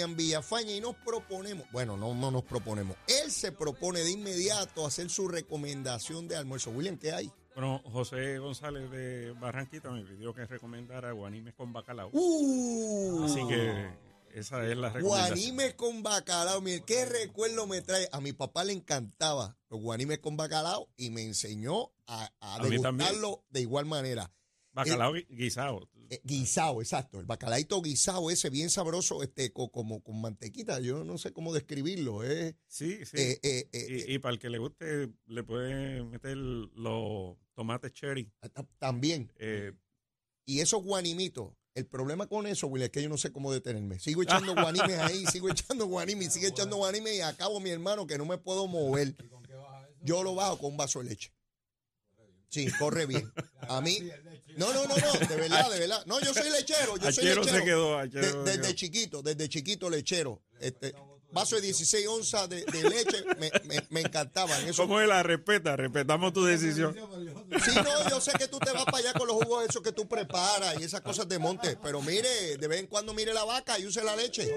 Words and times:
William 0.00 0.16
Villafaña 0.16 0.72
y 0.72 0.80
nos 0.80 0.96
proponemos, 0.96 1.66
bueno, 1.72 1.94
no, 1.94 2.14
no 2.14 2.30
nos 2.30 2.42
proponemos, 2.42 2.96
él 3.06 3.30
se 3.30 3.52
propone 3.52 4.00
de 4.00 4.10
inmediato 4.10 4.86
hacer 4.86 5.10
su 5.10 5.28
recomendación 5.28 6.26
de 6.26 6.36
almuerzo. 6.36 6.70
William, 6.70 6.96
¿qué 6.96 7.12
hay? 7.12 7.30
Bueno, 7.54 7.82
José 7.84 8.38
González 8.38 8.90
de 8.90 9.32
Barranquita 9.32 9.90
me 9.90 10.02
pidió 10.02 10.32
que 10.32 10.46
recomendara 10.46 11.12
guanimes 11.12 11.52
con 11.54 11.74
bacalao. 11.74 12.08
Uh, 12.14 13.24
Así 13.24 13.46
que 13.46 13.90
esa 14.32 14.66
es 14.66 14.78
la 14.78 14.88
recomendación. 14.88 15.38
Guanime 15.38 15.76
con 15.76 16.02
bacalao. 16.02 16.62
Mire, 16.62 16.82
qué 16.86 17.04
recuerdo 17.04 17.66
me 17.66 17.82
trae. 17.82 18.08
A 18.12 18.22
mi 18.22 18.32
papá 18.32 18.64
le 18.64 18.72
encantaba 18.72 19.58
los 19.68 19.82
guanimes 19.82 20.20
con 20.20 20.38
bacalao 20.38 20.88
y 20.96 21.10
me 21.10 21.22
enseñó 21.24 21.90
a, 22.06 22.30
a, 22.40 22.54
A 22.54 22.58
degustarlo 22.60 23.44
de 23.50 23.60
igual 23.60 23.84
manera. 23.84 24.30
Bacalao 24.84 25.12
gui- 25.14 25.26
guisado. 25.28 25.88
Eh, 26.10 26.20
guisado, 26.24 26.80
exacto. 26.80 27.20
El 27.20 27.26
bacalaito 27.26 27.80
guisado 27.82 28.30
ese 28.30 28.50
bien 28.50 28.68
sabroso, 28.70 29.22
este, 29.22 29.52
co- 29.52 29.70
como 29.70 30.02
con 30.02 30.20
mantequita. 30.20 30.80
Yo 30.80 31.04
no 31.04 31.18
sé 31.18 31.32
cómo 31.32 31.52
describirlo. 31.54 32.24
eh. 32.24 32.56
Sí, 32.66 33.04
sí. 33.06 33.16
Eh, 33.16 33.38
eh, 33.42 33.68
eh, 33.72 34.04
y, 34.08 34.14
y 34.14 34.18
para 34.18 34.32
el 34.34 34.38
que 34.40 34.50
le 34.50 34.58
guste, 34.58 35.08
le 35.26 35.42
puede 35.44 36.02
meter 36.04 36.36
los 36.36 37.36
tomates 37.54 37.92
cherry. 37.92 38.30
eh, 38.42 38.48
ta- 38.48 38.66
también. 38.78 39.32
Eh, 39.38 39.72
Y 40.46 40.60
esos 40.60 40.82
guanimitos, 40.82 41.52
el 41.74 41.86
problema 41.86 42.26
con 42.26 42.44
eso, 42.48 42.66
Willy, 42.66 42.86
es 42.86 42.90
que 42.90 43.02
yo 43.02 43.08
no 43.08 43.16
sé 43.16 43.30
cómo 43.30 43.52
detenerme. 43.52 44.00
Sigo 44.00 44.22
echando 44.22 44.52
guanimes 44.54 44.98
ahí, 44.98 45.24
sigo 45.32 45.48
echando 45.48 45.86
guanimes, 45.86 46.32
sigo 46.32 46.48
echando 46.48 46.76
guanimes 46.76 47.14
y 47.14 47.20
acabo 47.20 47.60
mi 47.60 47.70
hermano 47.70 48.06
que 48.08 48.18
no 48.18 48.24
me 48.26 48.36
puedo 48.38 48.66
mover. 48.66 49.14
Yo 50.02 50.22
lo 50.24 50.34
bajo 50.34 50.58
con 50.58 50.72
un 50.72 50.76
vaso 50.76 50.98
de 51.00 51.10
leche. 51.10 51.30
Sí, 52.50 52.68
corre 52.78 53.06
bien. 53.06 53.32
A 53.68 53.80
mí. 53.80 53.98
No, 54.56 54.72
no, 54.74 54.84
no, 54.86 54.96
no, 54.96 55.12
de 55.28 55.36
verdad, 55.36 55.70
de 55.70 55.78
verdad. 55.78 56.04
No, 56.06 56.20
yo 56.20 56.34
soy 56.34 56.50
lechero, 56.58 56.96
yo 56.98 57.12
soy 57.12 57.24
lechero. 57.24 57.44
se 57.44 57.64
quedó, 57.64 57.98
Achero 57.98 58.44
desde 58.44 58.60
quedó. 58.62 58.72
chiquito, 58.72 59.22
desde 59.22 59.48
chiquito 59.48 59.88
lechero. 59.88 60.42
Este, 60.58 60.92
vaso 61.32 61.54
de 61.54 61.62
16 61.62 62.08
onzas 62.08 62.48
de, 62.48 62.64
de 62.64 62.90
leche 62.90 63.24
me, 63.38 63.52
me, 63.64 63.86
me 63.90 64.00
encantaban. 64.00 64.66
Eso, 64.68 64.82
¿Cómo 64.82 65.00
es 65.00 65.06
la 65.08 65.22
respeta? 65.22 65.76
Respetamos 65.76 66.32
tu 66.32 66.44
decisión. 66.44 66.92
Sí, 67.64 67.70
no, 67.76 68.10
yo 68.10 68.20
sé 68.20 68.32
que 68.32 68.48
tú 68.48 68.58
te 68.58 68.72
vas 68.72 68.84
para 68.84 68.98
allá 68.98 69.12
con 69.12 69.28
los 69.28 69.36
jugos 69.36 69.64
esos 69.68 69.82
que 69.82 69.92
tú 69.92 70.08
preparas 70.08 70.74
y 70.80 70.82
esas 70.82 71.02
cosas 71.02 71.28
de 71.28 71.38
monte, 71.38 71.78
pero 71.80 72.02
mire, 72.02 72.56
de 72.56 72.66
vez 72.68 72.80
en 72.80 72.88
cuando 72.88 73.14
mire 73.14 73.32
la 73.32 73.44
vaca 73.44 73.78
y 73.78 73.86
use 73.86 74.02
la 74.02 74.16
leche. 74.16 74.52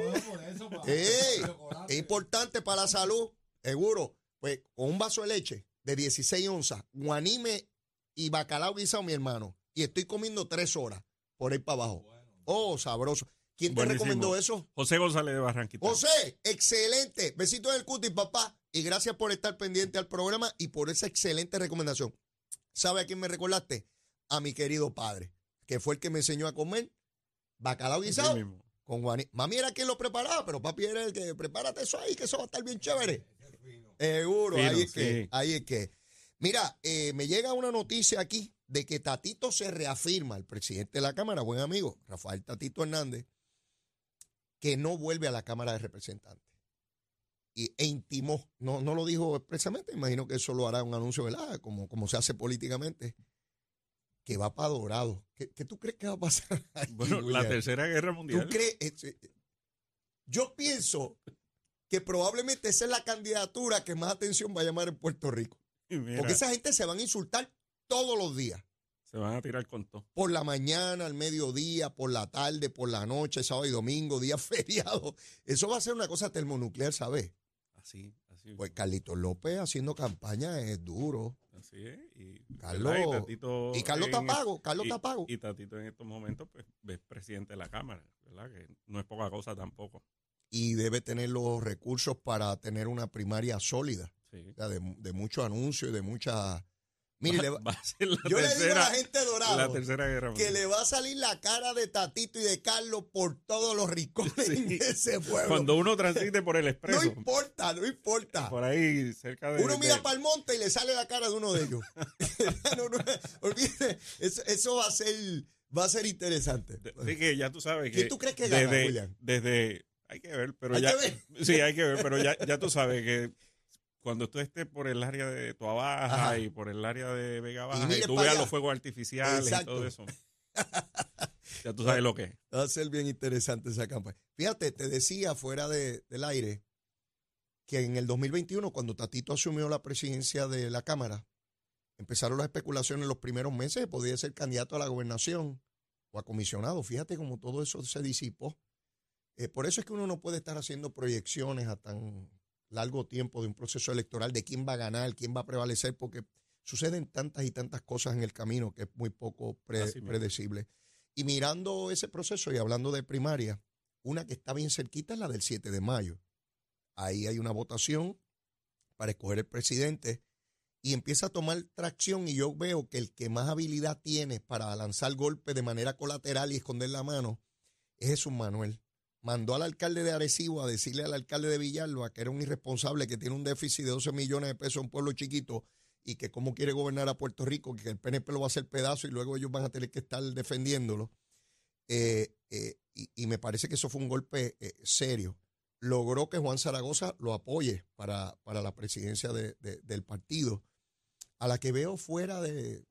Ey, 0.88 1.44
es 1.88 1.96
importante 1.98 2.64
para 2.64 2.82
la 2.82 2.88
salud, 2.88 3.30
seguro. 3.64 4.18
Pues 4.40 4.62
con 4.76 4.90
un 4.90 4.98
vaso 4.98 5.22
de 5.22 5.28
leche 5.28 5.66
de 5.84 5.96
16 5.96 6.50
onzas, 6.50 6.84
guanime 6.92 7.70
y 8.16 8.30
bacalao 8.30 8.76
guisado, 8.76 9.04
mi 9.04 9.14
hermano. 9.14 9.56
Y 9.74 9.84
estoy 9.84 10.06
comiendo 10.06 10.48
tres 10.48 10.76
horas 10.76 11.02
por 11.38 11.52
ahí 11.52 11.60
para 11.60 11.84
abajo. 11.84 12.06
Oh, 12.46 12.78
sabroso. 12.78 13.28
¿Quién 13.56 13.72
te 13.74 13.76
Buenísimo. 13.76 14.06
recomendó 14.06 14.36
eso? 14.36 14.68
José 14.74 14.98
González 14.98 15.34
de 15.34 15.40
Barranquita. 15.40 15.88
José, 15.88 16.40
excelente. 16.44 17.34
Besitos 17.38 17.72
en 17.74 17.80
el 17.80 17.86
cutis, 17.86 18.12
papá. 18.12 18.58
Y 18.72 18.82
gracias 18.84 19.16
por 19.16 19.32
estar 19.32 19.58
pendiente 19.58 19.98
al 19.98 20.08
programa 20.08 20.54
y 20.58 20.70
por 20.70 20.90
esa 20.90 21.06
excelente 21.08 21.60
recomendación. 21.60 22.16
¿Sabe 22.74 23.02
a 23.02 23.06
quién 23.06 23.20
me 23.20 23.28
recordaste? 23.28 23.88
A 24.30 24.40
mi 24.40 24.54
querido 24.54 24.94
padre, 24.94 25.32
que 25.68 25.80
fue 25.80 25.96
el 25.96 26.00
que 26.00 26.10
me 26.10 26.20
enseñó 26.20 26.48
a 26.48 26.54
comer 26.54 26.92
bacalao 27.60 28.02
guisado 28.02 28.36
con. 28.84 29.04
Mami 29.32 29.56
era 29.56 29.72
quien 29.72 29.88
lo 29.88 29.98
preparaba, 29.98 30.46
pero 30.46 30.62
papi 30.62 30.86
era 30.86 31.04
el 31.04 31.14
que 31.14 31.36
prepárate 31.36 31.84
eso 31.84 32.00
ahí, 32.00 32.16
que 32.16 32.24
eso 32.24 32.38
va 32.38 32.44
a 32.44 32.46
estar 32.46 32.64
bien 32.64 32.80
chévere. 32.80 33.26
Seguro, 34.00 34.58
ahí 34.58 34.82
es 34.82 34.92
que, 34.92 35.28
ahí 35.32 35.54
es 35.54 35.62
que. 35.62 35.92
Mira, 36.44 36.78
eh, 36.84 37.14
me 37.14 37.26
llega 37.26 37.54
una 37.54 37.72
noticia 37.72 38.20
aquí 38.20 38.54
de 38.68 38.86
que 38.86 39.00
Tatito 39.00 39.50
se 39.50 39.72
reafirma, 39.72 40.36
el 40.36 40.44
presidente 40.44 40.98
de 40.98 41.02
la 41.02 41.14
Cámara, 41.16 41.42
buen 41.42 41.62
amigo, 41.62 42.02
Rafael 42.06 42.44
Tatito 42.44 42.84
Hernández, 42.84 43.26
que 44.60 44.76
no 44.76 44.98
vuelve 44.98 45.30
a 45.30 45.32
la 45.32 45.44
Cámara 45.44 45.72
de 45.72 45.78
Representantes. 45.80 46.46
Y, 47.56 47.74
e 47.78 47.86
intimó, 47.86 48.52
no, 48.60 48.82
no 48.82 48.94
lo 48.94 49.06
dijo 49.06 49.38
expresamente, 49.38 49.94
imagino 49.94 50.28
que 50.28 50.36
eso 50.36 50.54
lo 50.54 50.68
hará 50.68 50.84
un 50.84 50.94
anuncio, 50.94 51.24
¿verdad? 51.24 51.62
Como, 51.62 51.88
como 51.88 52.10
se 52.10 52.18
hace 52.18 52.34
políticamente, 52.34 53.16
que 54.26 54.36
va 54.36 54.54
para 54.54 54.68
Dorado. 54.68 55.26
¿Qué, 55.36 55.50
qué 55.52 55.64
tú 55.64 55.80
crees 55.80 55.96
que 55.96 56.08
va 56.08 56.14
a 56.16 56.20
pasar? 56.20 56.62
ahí, 56.74 56.92
Bueno, 56.94 57.22
la 57.22 57.48
tercera 57.48 57.88
guerra 57.88 58.12
¿Tú 58.12 58.18
mundial. 58.18 58.50
crees? 58.50 58.76
eh, 58.82 58.94
eh, 59.02 59.32
Yo 60.26 60.54
pienso 60.58 61.18
que 61.88 62.02
probablemente 62.02 62.68
esa 62.68 62.84
es 62.84 62.92
la 62.92 63.06
candidatura 63.06 63.86
que 63.86 63.96
más 63.96 64.12
atención 64.12 64.54
va 64.54 64.60
a 64.60 64.66
llamar 64.66 64.90
en 64.90 64.98
Puerto 64.98 65.32
Rico. 65.32 65.63
Mira, 66.00 66.18
Porque 66.20 66.34
esa 66.34 66.50
gente 66.50 66.74
se 66.74 66.86
van 66.86 67.00
a 67.00 67.02
insultar 67.02 67.52
todos 67.88 68.18
los 68.18 68.36
días. 68.36 68.64
se 69.04 69.18
van 69.18 69.36
a 69.36 69.42
tirar 69.42 69.68
con 69.68 69.86
todo. 69.86 70.06
Por 70.14 70.32
la 70.32 70.44
mañana, 70.44 71.06
al 71.06 71.14
mediodía, 71.14 71.90
por 71.94 72.12
la 72.12 72.30
tarde, 72.32 72.70
por 72.72 72.90
la 72.90 73.06
noche, 73.06 73.44
sábado 73.44 73.66
y 73.68 73.70
domingo, 73.72 74.20
días 74.20 74.42
feriados. 75.02 75.14
Eso 75.46 75.68
va 75.68 75.78
a 75.78 75.82
ser 75.82 75.94
una 75.94 76.08
cosa 76.08 76.32
termonuclear, 76.32 76.94
¿sabes? 76.94 77.32
Así, 77.76 78.16
así. 78.30 78.54
Pues 78.56 78.72
Carlitos 78.72 79.18
López 79.18 79.60
haciendo 79.60 79.94
campaña 79.94 80.60
es 80.62 80.84
duro. 80.84 81.38
Así 81.52 81.86
es. 81.86 82.00
Y, 82.16 82.40
Carlos- 82.58 82.96
y 82.98 83.12
Tatito 83.12 83.72
Y 83.76 83.84
Carlos 83.84 84.08
en- 84.08 84.12
Tapago, 84.14 84.62
Carlos 84.62 84.86
y- 84.86 84.90
Tapago. 84.90 85.26
Y 85.28 85.38
Tatito 85.38 85.80
en 85.80 85.88
estos 85.88 86.08
momentos, 86.08 86.48
pues, 86.52 86.66
es 86.88 87.00
presidente 87.08 87.54
de 87.54 87.58
la 87.58 87.70
Cámara, 87.70 88.04
¿verdad? 88.24 88.50
Que 88.52 88.68
no 88.88 89.00
es 89.00 89.06
poca 89.06 89.30
cosa 89.30 89.56
tampoco. 89.56 90.04
Y 90.50 90.74
debe 90.74 91.02
tener 91.02 91.30
los 91.30 91.64
recursos 91.64 92.18
para 92.18 92.56
tener 92.60 92.88
una 92.88 93.08
primaria 93.08 93.60
sólida. 93.60 94.12
Sí. 94.34 94.50
o 94.50 94.54
sea, 94.56 94.68
de, 94.68 94.80
de 94.98 95.14
mucho 95.14 95.46
anuncio 95.46 95.88
y 95.88 95.92
de 95.92 96.02
mucha... 96.02 96.66
Mire, 97.20 97.38
le 97.38 97.50
va- 97.52 97.60
va 97.60 97.72
a 97.72 97.84
ser 97.86 98.08
la 98.10 98.18
yo 98.30 98.38
le 98.38 98.42
digo 98.44 98.48
a 98.48 98.50
tercera, 98.50 98.76
la 98.76 98.86
gente 98.88 99.20
de 99.20 99.70
tercera 99.70 100.08
guerra 100.08 100.34
que 100.34 100.52
le 100.52 100.66
va 100.66 100.82
a 100.82 100.86
salir 100.86 101.16
la 101.16 101.40
cara 101.40 101.74
de 101.74 101.88
Tatito 101.88 102.38
y 102.38 102.44
de 102.44 102.62
Carlos 102.62 103.06
por 103.14 103.38
todos 103.46 103.78
los 103.78 103.90
rincones 103.90 104.34
Sí. 104.46 104.66
de 104.66 104.76
ese 104.76 105.22
pueblo. 105.22 105.48
Cuando 105.48 105.76
uno 105.76 105.96
transite 105.96 106.42
por 106.42 106.58
el 106.58 106.66
no 106.66 106.72
expreso, 106.72 107.04
importa, 107.06 107.72
no 107.74 107.86
importa. 107.88 108.50
por 108.50 108.66
ahí 108.66 109.14
cerca 109.14 109.54
de... 109.54 109.64
Uno 109.64 109.74
de- 109.76 109.80
mira 109.80 110.02
para 110.04 110.16
el 110.16 110.22
monte 110.22 110.56
y 110.56 110.58
le 110.60 110.70
sale 110.70 110.94
la 110.96 111.08
cara 111.08 111.30
de 111.30 111.36
uno 111.36 111.54
de 111.54 111.64
ellos. 111.64 111.82
no, 112.78 112.90
no, 112.90 112.98
olvídate, 113.40 114.00
eso, 114.20 114.44
eso 114.46 114.76
va 114.76 114.88
a 114.88 114.92
ser 114.92 115.16
va 115.78 115.86
a 115.86 115.90
ser 115.90 116.06
interesante. 116.06 116.76
de- 116.78 116.94
sí 117.06 117.16
que 117.18 117.38
ya 117.38 117.50
tú 117.52 117.62
sabes 117.62 117.90
que... 117.92 117.96
¿Quién 118.00 118.08
tú 118.10 118.18
crees 118.18 118.36
que 118.36 118.50
gana, 118.50 118.70
desde, 118.70 118.86
William? 118.86 119.16
Desde... 119.22 119.86
Hay 120.10 120.20
que 120.20 120.28
ver, 120.28 120.54
pero 120.60 120.76
Hay 120.76 120.82
ya... 120.82 120.92
que 120.92 120.98
ver. 120.98 121.18
Sí, 121.46 121.54
hay 121.62 121.74
que 121.74 121.84
ver, 121.84 122.04
pero 122.04 122.18
ya, 122.22 122.38
ya 122.46 122.60
tú 122.60 122.70
sabes 122.70 123.02
que 123.04 123.32
cuando 124.04 124.30
tú 124.30 124.40
estés 124.40 124.68
por 124.68 124.88
el 124.88 125.02
área 125.02 125.28
de 125.30 125.54
Toa 125.56 125.74
Baja 125.74 126.06
Ajá. 126.26 126.38
y 126.38 126.50
por 126.50 126.70
el 126.70 126.84
área 126.86 127.12
de 127.14 127.42
Vega 127.42 127.66
Baja 127.66 127.88
y, 127.98 128.02
tú 128.02 128.16
veas 128.16 128.32
allá. 128.34 128.40
los 128.42 128.50
fuegos 128.50 128.72
artificiales 128.72 129.48
Exacto. 129.48 129.72
y 129.72 129.76
todo 129.76 129.88
eso, 129.88 130.06
ya 131.64 131.74
tú 131.74 131.84
sabes 131.84 132.04
lo 132.04 132.14
que 132.14 132.24
es. 132.24 132.38
Va 132.54 132.64
a 132.64 132.68
ser 132.68 132.90
bien 132.90 133.08
interesante 133.08 133.70
esa 133.70 133.88
campaña. 133.88 134.18
Fíjate, 134.36 134.72
te 134.72 134.88
decía 134.90 135.36
fuera 135.36 135.68
de- 135.68 136.04
del 136.10 136.24
aire 136.26 136.64
que 137.66 137.80
en 137.80 137.96
el 137.98 138.06
2021, 138.08 138.72
cuando 138.72 138.96
Tatito 138.96 139.34
asumió 139.34 139.70
la 139.70 139.82
presidencia 139.82 140.48
de 140.48 140.70
la 140.70 140.82
Cámara, 140.82 141.26
empezaron 141.98 142.38
las 142.38 142.46
especulaciones 142.46 143.04
en 143.04 143.08
los 143.10 143.18
primeros 143.20 143.54
meses 143.54 143.82
de 143.84 143.88
podía 143.88 144.18
ser 144.18 144.34
candidato 144.34 144.76
a 144.76 144.80
la 144.80 144.88
gobernación 144.88 145.62
o 146.12 146.20
a 146.20 146.24
comisionado. 146.24 146.84
Fíjate 146.84 147.16
cómo 147.16 147.40
todo 147.40 147.64
eso 147.64 147.82
se 147.84 148.02
disipó. 148.02 148.58
Eh, 149.38 149.48
por 149.48 149.66
eso 149.66 149.80
es 149.80 149.86
que 149.88 149.94
uno 149.94 150.06
no 150.06 150.20
puede 150.20 150.38
estar 150.38 150.58
haciendo 150.58 150.94
proyecciones 150.94 151.68
a 151.68 151.78
tan 151.78 152.30
largo 152.74 153.06
tiempo 153.06 153.42
de 153.42 153.48
un 153.48 153.54
proceso 153.54 153.92
electoral 153.92 154.32
de 154.34 154.44
quién 154.44 154.66
va 154.68 154.74
a 154.74 154.78
ganar, 154.78 155.16
quién 155.16 155.36
va 155.36 155.42
a 155.42 155.46
prevalecer, 155.46 155.96
porque 155.98 156.24
suceden 156.64 157.08
tantas 157.08 157.46
y 157.46 157.52
tantas 157.52 157.82
cosas 157.82 158.14
en 158.16 158.24
el 158.24 158.34
camino 158.34 158.74
que 158.74 158.84
es 158.84 158.90
muy 158.96 159.10
poco 159.10 159.58
pre- 159.66 159.80
predecible. 160.08 160.68
Y 161.16 161.24
mirando 161.24 161.92
ese 161.92 162.08
proceso 162.08 162.52
y 162.52 162.58
hablando 162.58 162.92
de 162.92 163.04
primaria, 163.04 163.62
una 164.04 164.26
que 164.26 164.34
está 164.34 164.54
bien 164.54 164.70
cerquita 164.70 165.14
es 165.14 165.20
la 165.20 165.28
del 165.28 165.42
7 165.42 165.72
de 165.72 165.82
mayo. 165.82 166.20
Ahí 166.96 167.28
hay 167.28 167.40
una 167.40 167.52
votación 167.52 168.20
para 168.98 169.12
escoger 169.12 169.40
el 169.40 169.46
presidente 169.46 170.24
y 170.82 170.94
empieza 170.94 171.28
a 171.28 171.30
tomar 171.30 171.64
tracción 171.76 172.28
y 172.28 172.36
yo 172.36 172.54
veo 172.56 172.90
que 172.90 172.98
el 172.98 173.14
que 173.14 173.30
más 173.30 173.48
habilidad 173.50 174.02
tiene 174.02 174.40
para 174.40 174.76
lanzar 174.76 175.16
golpes 175.16 175.56
de 175.56 175.62
manera 175.62 175.96
colateral 175.96 176.52
y 176.52 176.58
esconder 176.58 176.90
la 176.90 177.04
mano 177.04 177.42
es 178.00 178.10
Jesús 178.10 178.34
Manuel. 178.34 178.82
Mandó 179.24 179.56
al 179.56 179.62
alcalde 179.64 180.04
de 180.04 180.12
Arecibo 180.12 180.62
a 180.62 180.68
decirle 180.68 181.04
al 181.04 181.14
alcalde 181.14 181.48
de 181.50 181.58
Villalba 181.58 182.12
que 182.14 182.22
era 182.22 182.30
un 182.30 182.42
irresponsable, 182.42 183.08
que 183.08 183.18
tiene 183.18 183.34
un 183.36 183.44
déficit 183.44 183.86
de 183.86 183.92
12 183.92 184.12
millones 184.12 184.50
de 184.50 184.56
pesos 184.56 184.76
en 184.76 184.82
un 184.84 184.90
pueblo 184.90 185.14
chiquito 185.14 185.64
y 186.04 186.16
que 186.18 186.30
cómo 186.30 186.54
quiere 186.54 186.74
gobernar 186.74 187.08
a 187.08 187.18
Puerto 187.18 187.46
Rico, 187.46 187.74
que 187.76 187.90
el 187.90 187.98
PNP 187.98 188.34
lo 188.34 188.42
va 188.42 188.46
a 188.46 188.48
hacer 188.48 188.68
pedazo 188.68 189.08
y 189.08 189.12
luego 189.12 189.38
ellos 189.38 189.50
van 189.50 189.64
a 189.64 189.70
tener 189.70 189.90
que 189.90 190.00
estar 190.00 190.22
defendiéndolo. 190.22 191.10
Eh, 191.88 192.36
eh, 192.50 192.76
y, 192.94 193.10
y 193.16 193.28
me 193.28 193.40
parece 193.40 193.68
que 193.70 193.76
eso 193.76 193.88
fue 193.90 194.02
un 194.02 194.10
golpe 194.10 194.58
eh, 194.60 194.74
serio. 194.84 195.38
Logró 195.80 196.30
que 196.30 196.38
Juan 196.38 196.58
Zaragoza 196.58 197.16
lo 197.20 197.34
apoye 197.34 197.86
para, 197.96 198.38
para 198.44 198.62
la 198.62 198.76
presidencia 198.76 199.32
de- 199.32 199.56
de- 199.62 199.78
del 199.84 200.04
partido. 200.04 200.64
A 201.40 201.48
la 201.48 201.58
que 201.58 201.72
veo 201.72 201.96
fuera 201.98 202.42
de, 202.42 202.86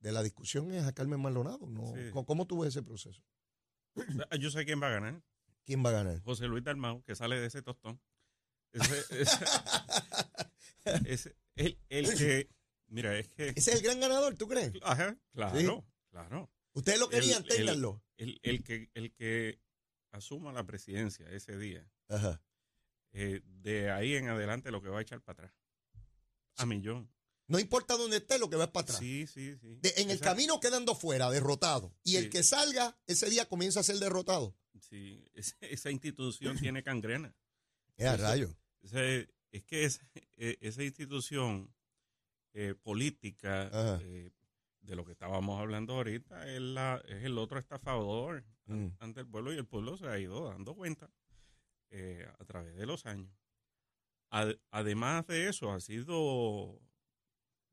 de 0.00 0.12
la 0.12 0.22
discusión 0.24 0.72
es 0.72 0.84
a 0.84 0.92
Carmen 0.92 1.20
Maldonado. 1.20 1.66
¿no? 1.68 1.94
Sí. 1.94 2.10
¿Cómo, 2.12 2.26
cómo 2.26 2.46
tú 2.48 2.58
ves 2.60 2.70
ese 2.70 2.82
proceso? 2.82 3.22
Yo 4.40 4.50
sé 4.50 4.64
quién 4.64 4.80
va 4.82 4.88
a 4.88 4.90
ganar. 4.90 5.22
¿Quién 5.68 5.84
va 5.84 5.90
a 5.90 5.92
ganar? 5.92 6.18
José 6.22 6.46
Luis 6.46 6.64
Dalmau, 6.64 7.02
que 7.04 7.14
sale 7.14 7.38
de 7.38 7.46
ese 7.46 7.60
tostón. 7.60 8.00
Ese, 8.72 9.04
ese- 9.20 9.44
ese- 11.04 11.36
el, 11.56 11.78
el 11.90 12.16
que, 12.16 12.48
mira, 12.86 13.18
es 13.18 13.28
que... 13.28 13.48
Ese 13.50 13.72
es 13.72 13.76
el 13.76 13.82
gran 13.82 14.00
ganador, 14.00 14.34
¿tú 14.34 14.48
crees? 14.48 14.72
Ajá, 14.82 15.14
claro, 15.34 15.58
Sí. 15.60 15.68
claro. 16.10 16.50
Ustedes 16.72 16.98
lo 16.98 17.10
querían, 17.10 17.42
El- 17.44 17.50
el- 17.50 17.56
ténganlo. 17.58 18.02
El, 18.16 18.40
el 18.42 18.64
que, 18.64 18.90
el 18.94 19.12
que 19.12 19.60
asuma 20.10 20.54
la 20.54 20.64
presidencia 20.64 21.28
ese 21.28 21.58
día, 21.58 21.86
Ajá. 22.08 22.40
eh, 23.12 23.42
de 23.44 23.90
ahí 23.90 24.14
en 24.14 24.28
adelante 24.30 24.70
lo 24.70 24.80
que 24.80 24.88
va 24.88 25.00
a 25.00 25.02
echar 25.02 25.20
para 25.20 25.34
atrás. 25.48 25.54
A 26.56 26.64
millón. 26.64 27.12
No 27.48 27.58
importa 27.58 27.96
dónde 27.96 28.18
esté, 28.18 28.38
lo 28.38 28.48
que 28.50 28.56
va 28.56 28.64
es 28.64 28.70
para 28.70 28.84
atrás. 28.84 28.98
Sí, 28.98 29.26
sí, 29.26 29.56
sí. 29.56 29.78
De- 29.80 29.94
en 29.96 30.10
el 30.10 30.20
camino 30.20 30.60
quedando 30.60 30.94
fuera, 30.94 31.30
derrotado. 31.30 31.94
Y 32.04 32.16
el 32.16 32.28
que 32.30 32.42
salga, 32.42 32.96
ese 33.06 33.28
día 33.30 33.46
comienza 33.48 33.80
a 33.80 33.82
ser 33.82 33.96
derrotado. 33.98 34.54
Sí, 34.80 35.24
esa, 35.34 35.56
esa 35.60 35.90
institución 35.90 36.56
tiene 36.58 36.82
cangrena. 36.82 37.34
Es 37.96 38.06
a 38.06 38.16
rayo. 38.16 38.54
Es 39.50 39.64
que 39.64 39.84
esa, 39.84 40.06
eh, 40.36 40.56
esa 40.60 40.84
institución 40.84 41.74
eh, 42.52 42.74
política 42.80 43.70
eh, 44.02 44.30
de 44.82 44.94
lo 44.96 45.04
que 45.04 45.12
estábamos 45.12 45.58
hablando 45.60 45.94
ahorita 45.94 46.48
es, 46.48 46.60
la, 46.60 47.02
es 47.08 47.24
el 47.24 47.38
otro 47.38 47.58
estafador 47.58 48.44
Mm. 48.70 48.88
ante 48.98 49.20
el 49.20 49.26
pueblo 49.26 49.50
y 49.50 49.56
el 49.56 49.64
pueblo 49.66 49.96
se 49.96 50.06
ha 50.08 50.18
ido 50.18 50.44
dando 50.50 50.74
cuenta 50.74 51.10
eh, 51.88 52.28
a 52.38 52.44
través 52.44 52.76
de 52.76 52.84
los 52.84 53.06
años. 53.06 53.32
Ad- 54.28 54.58
además 54.70 55.26
de 55.26 55.48
eso, 55.48 55.72
ha 55.72 55.80
sido 55.80 56.78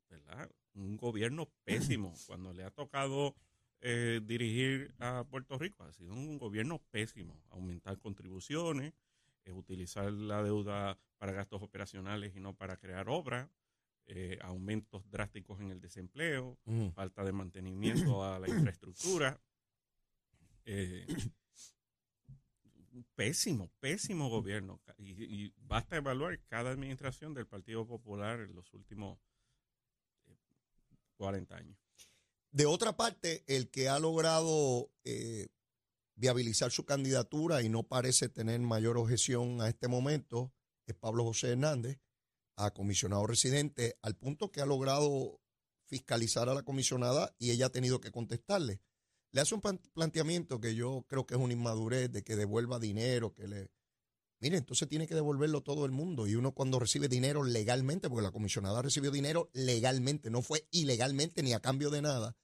¿verdad? 0.08 0.50
un 0.76 0.96
gobierno 0.96 1.48
pésimo. 1.64 2.14
Cuando 2.26 2.52
le 2.52 2.64
ha 2.64 2.70
tocado 2.70 3.34
eh, 3.80 4.20
dirigir 4.24 4.94
a 4.98 5.24
Puerto 5.24 5.58
Rico, 5.58 5.84
ha 5.84 5.92
sido 5.92 6.12
un 6.12 6.38
gobierno 6.38 6.80
pésimo. 6.90 7.42
Aumentar 7.50 7.98
contribuciones, 7.98 8.94
eh, 9.44 9.52
utilizar 9.52 10.12
la 10.12 10.42
deuda 10.42 10.98
para 11.18 11.32
gastos 11.32 11.62
operacionales 11.62 12.36
y 12.36 12.40
no 12.40 12.54
para 12.54 12.76
crear 12.76 13.08
obras, 13.08 13.50
eh, 14.06 14.38
aumentos 14.42 15.08
drásticos 15.10 15.60
en 15.60 15.70
el 15.70 15.80
desempleo, 15.80 16.58
Ujú. 16.66 16.92
falta 16.92 17.24
de 17.24 17.32
mantenimiento 17.32 18.24
a 18.24 18.38
la 18.38 18.46
infraestructura. 18.74 19.40
Un 22.92 23.04
pésimo, 23.14 23.70
pésimo 23.78 24.28
gobierno. 24.28 24.80
Y, 24.96 25.22
y 25.22 25.54
basta 25.58 25.96
evaluar 25.96 26.40
cada 26.48 26.70
administración 26.70 27.34
del 27.34 27.46
Partido 27.46 27.86
Popular 27.86 28.40
en 28.40 28.54
los 28.54 28.72
últimos 28.72 29.18
40 31.16 31.56
años. 31.56 31.78
De 32.50 32.66
otra 32.66 32.96
parte, 32.96 33.44
el 33.46 33.70
que 33.70 33.88
ha 33.88 33.98
logrado 33.98 34.90
eh, 35.04 35.48
viabilizar 36.14 36.70
su 36.70 36.84
candidatura 36.84 37.62
y 37.62 37.68
no 37.68 37.82
parece 37.82 38.28
tener 38.28 38.60
mayor 38.60 38.96
objeción 38.96 39.60
a 39.60 39.68
este 39.68 39.88
momento 39.88 40.52
es 40.86 40.94
Pablo 40.94 41.24
José 41.24 41.50
Hernández, 41.50 42.00
a 42.56 42.70
comisionado 42.72 43.26
residente, 43.26 43.98
al 44.02 44.16
punto 44.16 44.50
que 44.50 44.60
ha 44.62 44.66
logrado 44.66 45.40
fiscalizar 45.86 46.48
a 46.48 46.54
la 46.54 46.62
comisionada 46.62 47.34
y 47.38 47.50
ella 47.50 47.66
ha 47.66 47.70
tenido 47.72 48.00
que 48.00 48.10
contestarle. 48.10 48.80
Le 49.32 49.40
hace 49.42 49.54
un 49.54 49.60
plan- 49.60 49.80
planteamiento 49.92 50.60
que 50.60 50.74
yo 50.74 51.04
creo 51.08 51.26
que 51.26 51.34
es 51.34 51.40
una 51.40 51.52
inmadurez 51.52 52.10
de 52.10 52.22
que 52.24 52.36
devuelva 52.36 52.78
dinero, 52.78 53.34
que 53.34 53.46
le... 53.46 53.70
Mire, 54.40 54.58
entonces 54.58 54.88
tiene 54.88 55.06
que 55.06 55.14
devolverlo 55.14 55.62
todo 55.62 55.86
el 55.86 55.92
mundo. 55.92 56.26
Y 56.26 56.34
uno 56.34 56.52
cuando 56.52 56.78
recibe 56.78 57.08
dinero 57.08 57.42
legalmente, 57.42 58.08
porque 58.08 58.22
la 58.22 58.30
comisionada 58.32 58.82
recibió 58.82 59.10
dinero 59.10 59.50
legalmente, 59.54 60.30
no 60.30 60.42
fue 60.42 60.66
ilegalmente 60.70 61.42
ni 61.42 61.52
a 61.54 61.60
cambio 61.60 61.90
de 61.90 62.02
nada, 62.02 62.36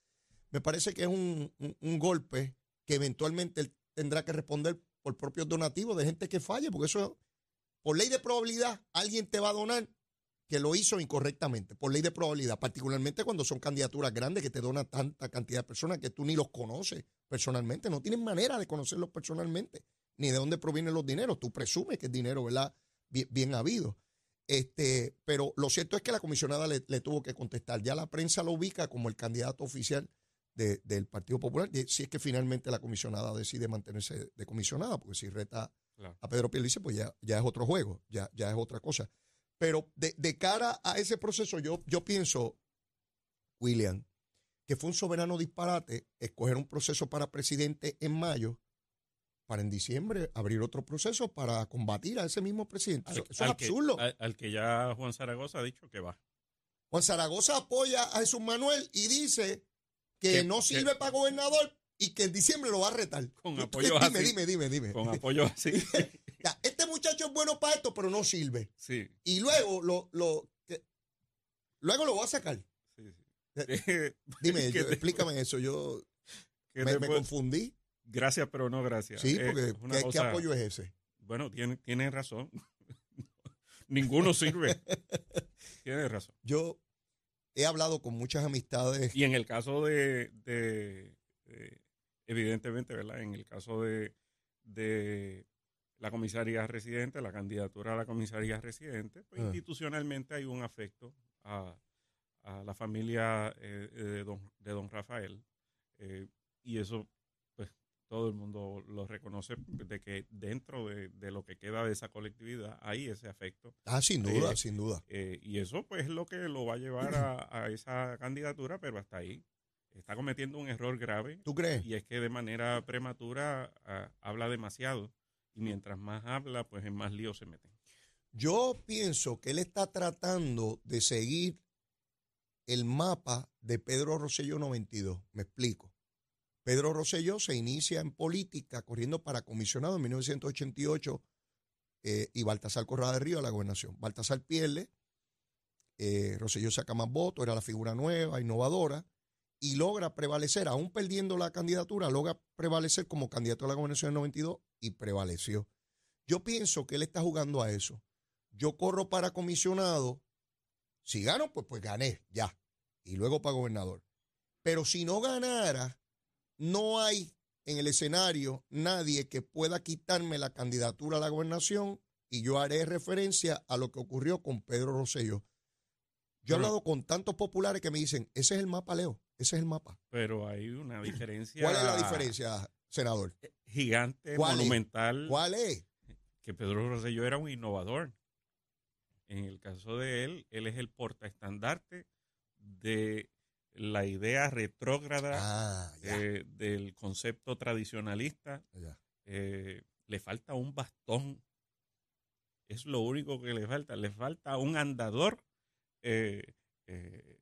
me 0.50 0.60
parece 0.60 0.94
que 0.94 1.02
es 1.02 1.08
un, 1.08 1.52
un- 1.80 1.98
golpe 1.98 2.56
que 2.86 2.94
eventualmente 2.96 3.60
él 3.62 3.74
tendrá 3.94 4.24
que 4.24 4.32
responder 4.32 4.80
por 5.02 5.16
propios 5.16 5.48
donativos 5.48 5.96
de 5.96 6.04
gente 6.04 6.28
que 6.28 6.40
falle, 6.40 6.70
porque 6.70 6.86
eso, 6.86 7.18
por 7.82 7.96
ley 7.98 8.08
de 8.08 8.18
probabilidad, 8.20 8.80
alguien 8.92 9.26
te 9.28 9.40
va 9.40 9.50
a 9.50 9.54
donar 9.54 9.88
que 10.48 10.60
lo 10.60 10.74
hizo 10.74 11.00
incorrectamente, 11.00 11.74
por 11.74 11.92
ley 11.92 12.02
de 12.02 12.10
probabilidad, 12.10 12.58
particularmente 12.58 13.24
cuando 13.24 13.44
son 13.44 13.58
candidaturas 13.58 14.12
grandes 14.12 14.42
que 14.42 14.50
te 14.50 14.60
donan 14.60 14.86
tanta 14.86 15.28
cantidad 15.30 15.60
de 15.60 15.64
personas 15.68 15.98
que 15.98 16.10
tú 16.10 16.24
ni 16.24 16.36
los 16.36 16.50
conoces 16.50 17.04
personalmente, 17.28 17.88
no 17.90 18.02
tienes 18.02 18.20
manera 18.20 18.58
de 18.58 18.66
conocerlos 18.66 19.10
personalmente, 19.10 19.82
ni 20.22 20.30
de 20.30 20.36
dónde 20.36 20.56
provienen 20.56 20.94
los 20.94 21.04
dineros, 21.04 21.40
tú 21.40 21.50
presumes 21.52 21.98
que 21.98 22.06
es 22.06 22.12
dinero, 22.12 22.44
¿verdad? 22.44 22.72
Bien, 23.10 23.26
bien 23.30 23.54
habido. 23.54 23.98
Este, 24.46 25.16
pero 25.24 25.52
lo 25.56 25.68
cierto 25.68 25.96
es 25.96 26.02
que 26.02 26.12
la 26.12 26.20
comisionada 26.20 26.66
le, 26.66 26.84
le 26.86 27.00
tuvo 27.00 27.22
que 27.22 27.34
contestar. 27.34 27.82
Ya 27.82 27.94
la 27.94 28.08
prensa 28.08 28.42
lo 28.42 28.52
ubica 28.52 28.86
como 28.88 29.08
el 29.08 29.16
candidato 29.16 29.64
oficial 29.64 30.08
de- 30.54 30.80
del 30.84 31.06
Partido 31.06 31.40
Popular, 31.40 31.68
y 31.72 31.88
si 31.88 32.04
es 32.04 32.08
que 32.08 32.18
finalmente 32.18 32.70
la 32.70 32.78
comisionada 32.78 33.34
decide 33.34 33.66
mantenerse 33.66 34.30
de 34.34 34.46
comisionada, 34.46 34.98
porque 34.98 35.14
si 35.16 35.28
reta 35.28 35.72
Claro. 35.96 36.16
a 36.20 36.28
Pedro 36.28 36.50
Pierluisi, 36.50 36.78
pues 36.80 36.96
ya, 36.96 37.14
ya 37.20 37.38
es 37.38 37.44
otro 37.44 37.66
juego, 37.66 38.02
ya, 38.08 38.30
ya 38.34 38.48
es 38.50 38.56
otra 38.56 38.78
cosa. 38.80 39.10
Pero 39.58 39.90
de, 39.96 40.14
de 40.16 40.38
cara 40.38 40.80
a 40.84 40.98
ese 40.98 41.18
proceso, 41.18 41.58
yo, 41.58 41.82
yo 41.86 42.04
pienso, 42.04 42.58
William, 43.60 44.04
que 44.66 44.76
fue 44.76 44.88
un 44.88 44.94
soberano 44.94 45.36
disparate 45.38 46.06
escoger 46.20 46.56
un 46.56 46.66
proceso 46.68 47.08
para 47.08 47.30
presidente 47.30 47.96
en 48.00 48.12
mayo, 48.12 48.58
para 49.52 49.60
en 49.60 49.68
diciembre 49.68 50.30
abrir 50.32 50.62
otro 50.62 50.82
proceso 50.82 51.28
para 51.30 51.66
combatir 51.66 52.18
a 52.18 52.24
ese 52.24 52.40
mismo 52.40 52.66
presidente. 52.66 53.12
Eso, 53.12 53.20
eso 53.28 53.44
es 53.44 53.50
al 53.50 53.54
que- 53.54 53.66
absurdo. 53.66 53.98
al- 54.00 54.16
al 54.18 54.34
que 54.34 54.50
ya 54.50 54.94
Juan 54.96 55.12
Zaragoza 55.12 55.58
ha 55.58 55.62
dicho 55.62 55.90
que 55.90 56.00
va. 56.00 56.18
Juan 56.88 57.02
Zaragoza 57.02 57.58
apoya 57.58 58.02
a 58.02 58.20
Jesús 58.20 58.40
Manuel 58.40 58.88
y 58.94 59.08
dice 59.08 59.62
que 60.18 60.32
Que- 60.36 60.44
no 60.44 60.56
que- 60.56 60.62
sirve 60.62 60.94
para 60.94 61.10
gobernador 61.10 61.76
y 61.98 62.14
que 62.14 62.24
en 62.24 62.32
diciembre 62.32 62.70
lo 62.70 62.80
va 62.80 62.88
a 62.88 62.92
retar. 62.92 63.30
Con 63.42 63.56
Tú- 63.56 63.62
apoyo 63.62 63.92
dime, 64.00 64.18
así. 64.20 64.24
dime, 64.28 64.46
dime, 64.46 64.68
dime. 64.70 64.92
Con 64.94 65.08
apoyo 65.10 65.44
así. 65.44 65.70
Este 66.62 66.86
muchacho 66.86 67.26
es 67.26 67.32
bueno 67.34 67.60
para 67.60 67.74
esto, 67.74 67.92
pero 67.92 68.08
no 68.08 68.24
sirve. 68.24 68.70
Sí, 68.76 69.06
Y 69.24 69.40
luego 69.40 69.82
lo, 69.82 70.08
lo 70.12 70.48
que- 70.66 70.82
luego 71.80 72.06
lo 72.06 72.16
va 72.16 72.24
a 72.24 72.28
sacar. 72.28 72.56
sí, 72.96 73.02
sí. 73.04 73.22
Que- 73.66 74.16
Dime, 74.40 74.72
que 74.72 74.78
yo- 74.78 74.88
explícame 74.88 75.38
eso. 75.38 75.58
Yo 75.58 76.00
que 76.74 76.86
me, 76.86 77.06
confundí. 77.06 77.76
Gracias, 78.04 78.48
pero 78.50 78.68
no 78.68 78.82
gracias. 78.82 79.20
Sí, 79.20 79.36
Eh, 79.40 79.46
porque 79.46 79.72
una 79.84 80.02
¿qué, 80.10 80.18
apoyo 80.18 80.52
es 80.52 80.60
ese? 80.60 80.94
Bueno, 81.20 81.50
tiene, 81.50 81.76
tiene 81.78 82.10
razón. 82.10 82.50
Ninguno 83.88 84.34
sirve. 84.34 84.80
tiene 85.84 86.08
razón. 86.08 86.34
Yo 86.42 86.80
he 87.54 87.66
hablado 87.66 88.00
con 88.00 88.14
muchas 88.14 88.44
amistades. 88.44 89.14
Y 89.14 89.24
en 89.24 89.34
el 89.34 89.46
caso 89.46 89.84
de, 89.84 90.30
de- 90.44 91.16
de- 91.44 91.80
evidentemente, 92.26 92.94
¿verdad? 92.94 93.20
En 93.20 93.34
el 93.34 93.44
caso 93.46 93.82
de, 93.82 94.14
de 94.64 95.46
la 95.98 96.10
comisaría 96.10 96.66
residente, 96.66 97.20
la 97.20 97.32
candidatura 97.32 97.92
a 97.92 97.96
la 97.96 98.06
comisaría 98.06 98.60
residente, 98.60 99.22
pues 99.24 99.40
Ah. 99.40 99.44
institucionalmente 99.44 100.34
hay 100.34 100.44
un 100.44 100.62
afecto 100.62 101.14
a, 101.44 101.76
a 102.42 102.64
la 102.64 102.74
familia 102.74 103.54
eh, 103.58 103.88
de, 103.92 104.24
don, 104.24 104.50
de 104.58 104.72
don 104.72 104.88
Rafael. 104.90 105.44
eh, 105.98 106.28
y 106.64 106.78
eso, 106.78 107.08
todo 108.12 108.28
el 108.28 108.34
mundo 108.34 108.84
lo 108.88 109.06
reconoce 109.06 109.54
de 109.68 110.02
que 110.02 110.26
dentro 110.28 110.86
de, 110.86 111.08
de 111.08 111.30
lo 111.30 111.46
que 111.46 111.56
queda 111.56 111.82
de 111.82 111.92
esa 111.92 112.10
colectividad 112.10 112.78
hay 112.82 113.06
ese 113.08 113.26
afecto. 113.26 113.74
Ah, 113.86 114.02
sin 114.02 114.22
duda, 114.22 114.52
Eh, 114.52 114.56
sin 114.58 114.76
duda. 114.76 115.02
Eh, 115.08 115.40
y 115.42 115.60
eso 115.60 115.86
pues 115.86 116.02
es 116.02 116.08
lo 116.10 116.26
que 116.26 116.36
lo 116.36 116.66
va 116.66 116.74
a 116.74 116.76
llevar 116.76 117.14
a, 117.14 117.48
a 117.50 117.70
esa 117.70 118.18
candidatura, 118.18 118.78
pero 118.78 118.98
hasta 118.98 119.16
ahí. 119.16 119.42
Está 119.92 120.14
cometiendo 120.14 120.58
un 120.58 120.68
error 120.68 120.98
grave 120.98 121.38
¿Tú 121.42 121.54
crees? 121.54 121.86
y 121.86 121.94
es 121.94 122.04
que 122.04 122.20
de 122.20 122.28
manera 122.28 122.84
prematura 122.84 123.72
ah, 123.86 124.12
habla 124.20 124.50
demasiado 124.50 125.10
y 125.54 125.62
mientras 125.62 125.98
más 125.98 126.22
habla, 126.26 126.68
pues 126.68 126.84
en 126.84 126.94
más 126.94 127.12
lío 127.12 127.32
se 127.32 127.46
mete. 127.46 127.70
Yo 128.32 128.82
pienso 128.84 129.40
que 129.40 129.52
él 129.52 129.58
está 129.58 129.86
tratando 129.90 130.82
de 130.84 131.00
seguir 131.00 131.58
el 132.66 132.84
mapa 132.84 133.48
de 133.62 133.78
Pedro 133.78 134.18
Rosselló 134.18 134.58
92. 134.58 135.18
Me 135.32 135.44
explico. 135.44 135.91
Pedro 136.64 136.92
Rosselló 136.92 137.38
se 137.38 137.54
inicia 137.54 138.00
en 138.00 138.12
política 138.12 138.82
corriendo 138.82 139.22
para 139.22 139.42
comisionado 139.42 139.96
en 139.96 140.02
1988 140.02 141.22
eh, 142.04 142.28
y 142.32 142.42
Baltasar 142.42 142.86
Corrada 142.86 143.14
de 143.14 143.18
Río 143.20 143.38
a 143.38 143.42
la 143.42 143.50
gobernación. 143.50 143.96
Baltasar 143.98 144.42
pierde, 144.42 144.90
eh, 145.98 146.36
Rosselló 146.38 146.70
saca 146.70 146.94
más 146.94 147.08
votos, 147.08 147.44
era 147.44 147.54
la 147.54 147.62
figura 147.62 147.94
nueva, 147.94 148.40
innovadora, 148.40 149.06
y 149.60 149.76
logra 149.76 150.14
prevalecer, 150.14 150.66
aún 150.66 150.92
perdiendo 150.92 151.38
la 151.38 151.52
candidatura, 151.52 152.10
logra 152.10 152.40
prevalecer 152.56 153.06
como 153.06 153.30
candidato 153.30 153.64
a 153.64 153.68
la 153.68 153.74
gobernación 153.74 154.08
en 154.08 154.14
92 154.14 154.58
y 154.80 154.90
prevaleció. 154.90 155.68
Yo 156.26 156.42
pienso 156.42 156.86
que 156.86 156.96
él 156.96 157.02
está 157.02 157.20
jugando 157.20 157.62
a 157.62 157.70
eso. 157.70 158.02
Yo 158.50 158.76
corro 158.76 159.08
para 159.08 159.32
comisionado, 159.32 160.20
si 161.04 161.22
gano, 161.22 161.52
pues, 161.52 161.66
pues 161.68 161.80
gané, 161.80 162.24
ya, 162.30 162.58
y 163.04 163.16
luego 163.16 163.40
para 163.40 163.54
gobernador. 163.54 164.04
Pero 164.62 164.84
si 164.84 165.04
no 165.04 165.20
ganara, 165.20 166.01
no 166.62 167.00
hay 167.00 167.34
en 167.66 167.78
el 167.78 167.88
escenario 167.88 168.64
nadie 168.70 169.28
que 169.28 169.42
pueda 169.42 169.82
quitarme 169.82 170.38
la 170.38 170.50
candidatura 170.50 171.16
a 171.16 171.20
la 171.20 171.28
gobernación 171.28 172.00
y 172.30 172.42
yo 172.42 172.60
haré 172.60 172.84
referencia 172.84 173.64
a 173.66 173.76
lo 173.76 173.90
que 173.90 173.98
ocurrió 173.98 174.42
con 174.42 174.62
Pedro 174.62 174.92
Rosselló. 174.92 175.44
Yo 176.44 176.54
he 176.54 176.56
hablado 176.56 176.84
con 176.84 177.02
tantos 177.04 177.34
populares 177.34 177.82
que 177.82 177.90
me 177.90 177.98
dicen, 177.98 178.30
ese 178.34 178.54
es 178.54 178.60
el 178.60 178.68
mapa, 178.68 178.94
Leo, 178.94 179.20
ese 179.38 179.56
es 179.56 179.60
el 179.60 179.66
mapa. 179.66 179.98
Pero 180.08 180.46
hay 180.46 180.68
una 180.68 181.02
diferencia. 181.02 181.62
¿Cuál 181.62 181.76
es 181.76 181.82
la 181.82 181.96
diferencia, 181.96 182.70
senador? 182.88 183.34
Gigante, 183.66 184.36
¿Cuál 184.36 184.52
es? 184.52 184.56
monumental. 184.58 185.26
¿Cuál 185.28 185.54
es? 185.54 185.84
que 186.44 186.54
Pedro 186.54 186.88
Rosselló 186.88 187.26
era 187.26 187.38
un 187.38 187.48
innovador. 187.48 188.12
En 189.26 189.44
el 189.44 189.58
caso 189.58 189.96
de 189.98 190.24
él, 190.24 190.46
él 190.50 190.66
es 190.68 190.76
el 190.76 190.88
portaestandarte 190.90 192.06
de 192.58 193.30
la 193.74 194.04
idea 194.06 194.50
retrógrada 194.50 195.38
Ah, 195.40 195.92
eh, 196.02 196.44
del 196.46 196.94
concepto 196.94 197.56
tradicionalista 197.56 198.64
ya. 198.74 198.98
eh, 199.26 199.82
le 200.06 200.20
falta 200.20 200.54
un 200.54 200.74
bastón. 200.74 201.42
Es 202.68 202.86
lo 202.86 203.00
único 203.00 203.40
que 203.40 203.54
le 203.54 203.66
falta. 203.66 203.96
Le 203.96 204.10
falta 204.10 204.56
un 204.58 204.76
andador 204.76 205.42
eh, 206.02 206.42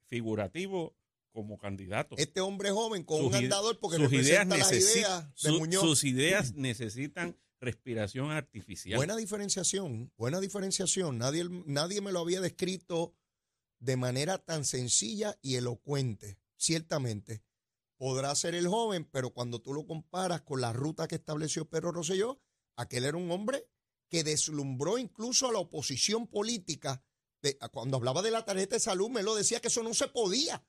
figurativo 0.07 0.97
como 1.33 1.59
candidato. 1.59 2.17
Este 2.19 2.41
hombre 2.41 2.71
joven 2.71 3.05
con 3.05 3.25
un 3.25 3.35
andador 3.35 3.79
porque 3.79 3.97
sus 3.99 4.13
ideas, 4.13 4.47
las 4.47 4.73
ideas 4.73 5.43
de 5.43 5.53
Muñoz. 5.53 5.83
Sus 5.83 6.05
ideas 6.05 6.55
necesitan 6.55 7.37
respiración 7.61 8.31
artificial. 8.31 8.97
Buena 8.97 9.17
diferenciación, 9.17 10.13
buena 10.17 10.41
diferenciación. 10.41 11.19
Nadie, 11.19 11.45
nadie 11.67 12.01
me 12.01 12.11
lo 12.13 12.21
había 12.21 12.41
descrito 12.41 13.15
de 13.81 13.97
manera 13.97 14.39
tan 14.39 14.65
sencilla 14.65 15.37
y 15.43 15.57
elocuente. 15.57 16.39
Ciertamente, 16.57 17.43
podrá 17.97 18.35
ser 18.35 18.55
el 18.55 18.69
joven, 18.69 19.05
pero 19.11 19.31
cuando 19.31 19.61
tú 19.61 19.75
lo 19.75 19.87
comparas 19.87 20.43
con 20.43 20.61
la 20.61 20.73
ruta 20.73 21.09
que 21.09 21.17
estableció 21.17 21.69
Pedro 21.69 21.91
Rosselló, 21.91 22.41
aquel 22.77 23.05
era 23.05 23.17
un 23.17 23.31
hombre 23.31 23.67
que 24.09 24.25
deslumbró 24.25 24.99
incluso 24.99 25.49
a 25.49 25.53
la 25.53 25.59
oposición 25.59 26.27
política. 26.27 27.03
cuando 27.73 27.97
hablaba 27.97 28.23
de 28.23 28.31
la 28.31 28.45
tarjeta 28.45 28.77
de 28.77 28.81
salud, 28.81 29.09
me 29.09 29.23
lo 29.23 29.35
decía 29.35 29.61
que 29.61 29.69
eso 29.69 29.83
no 29.83 29.95
se 29.95 30.09
podía. 30.09 30.65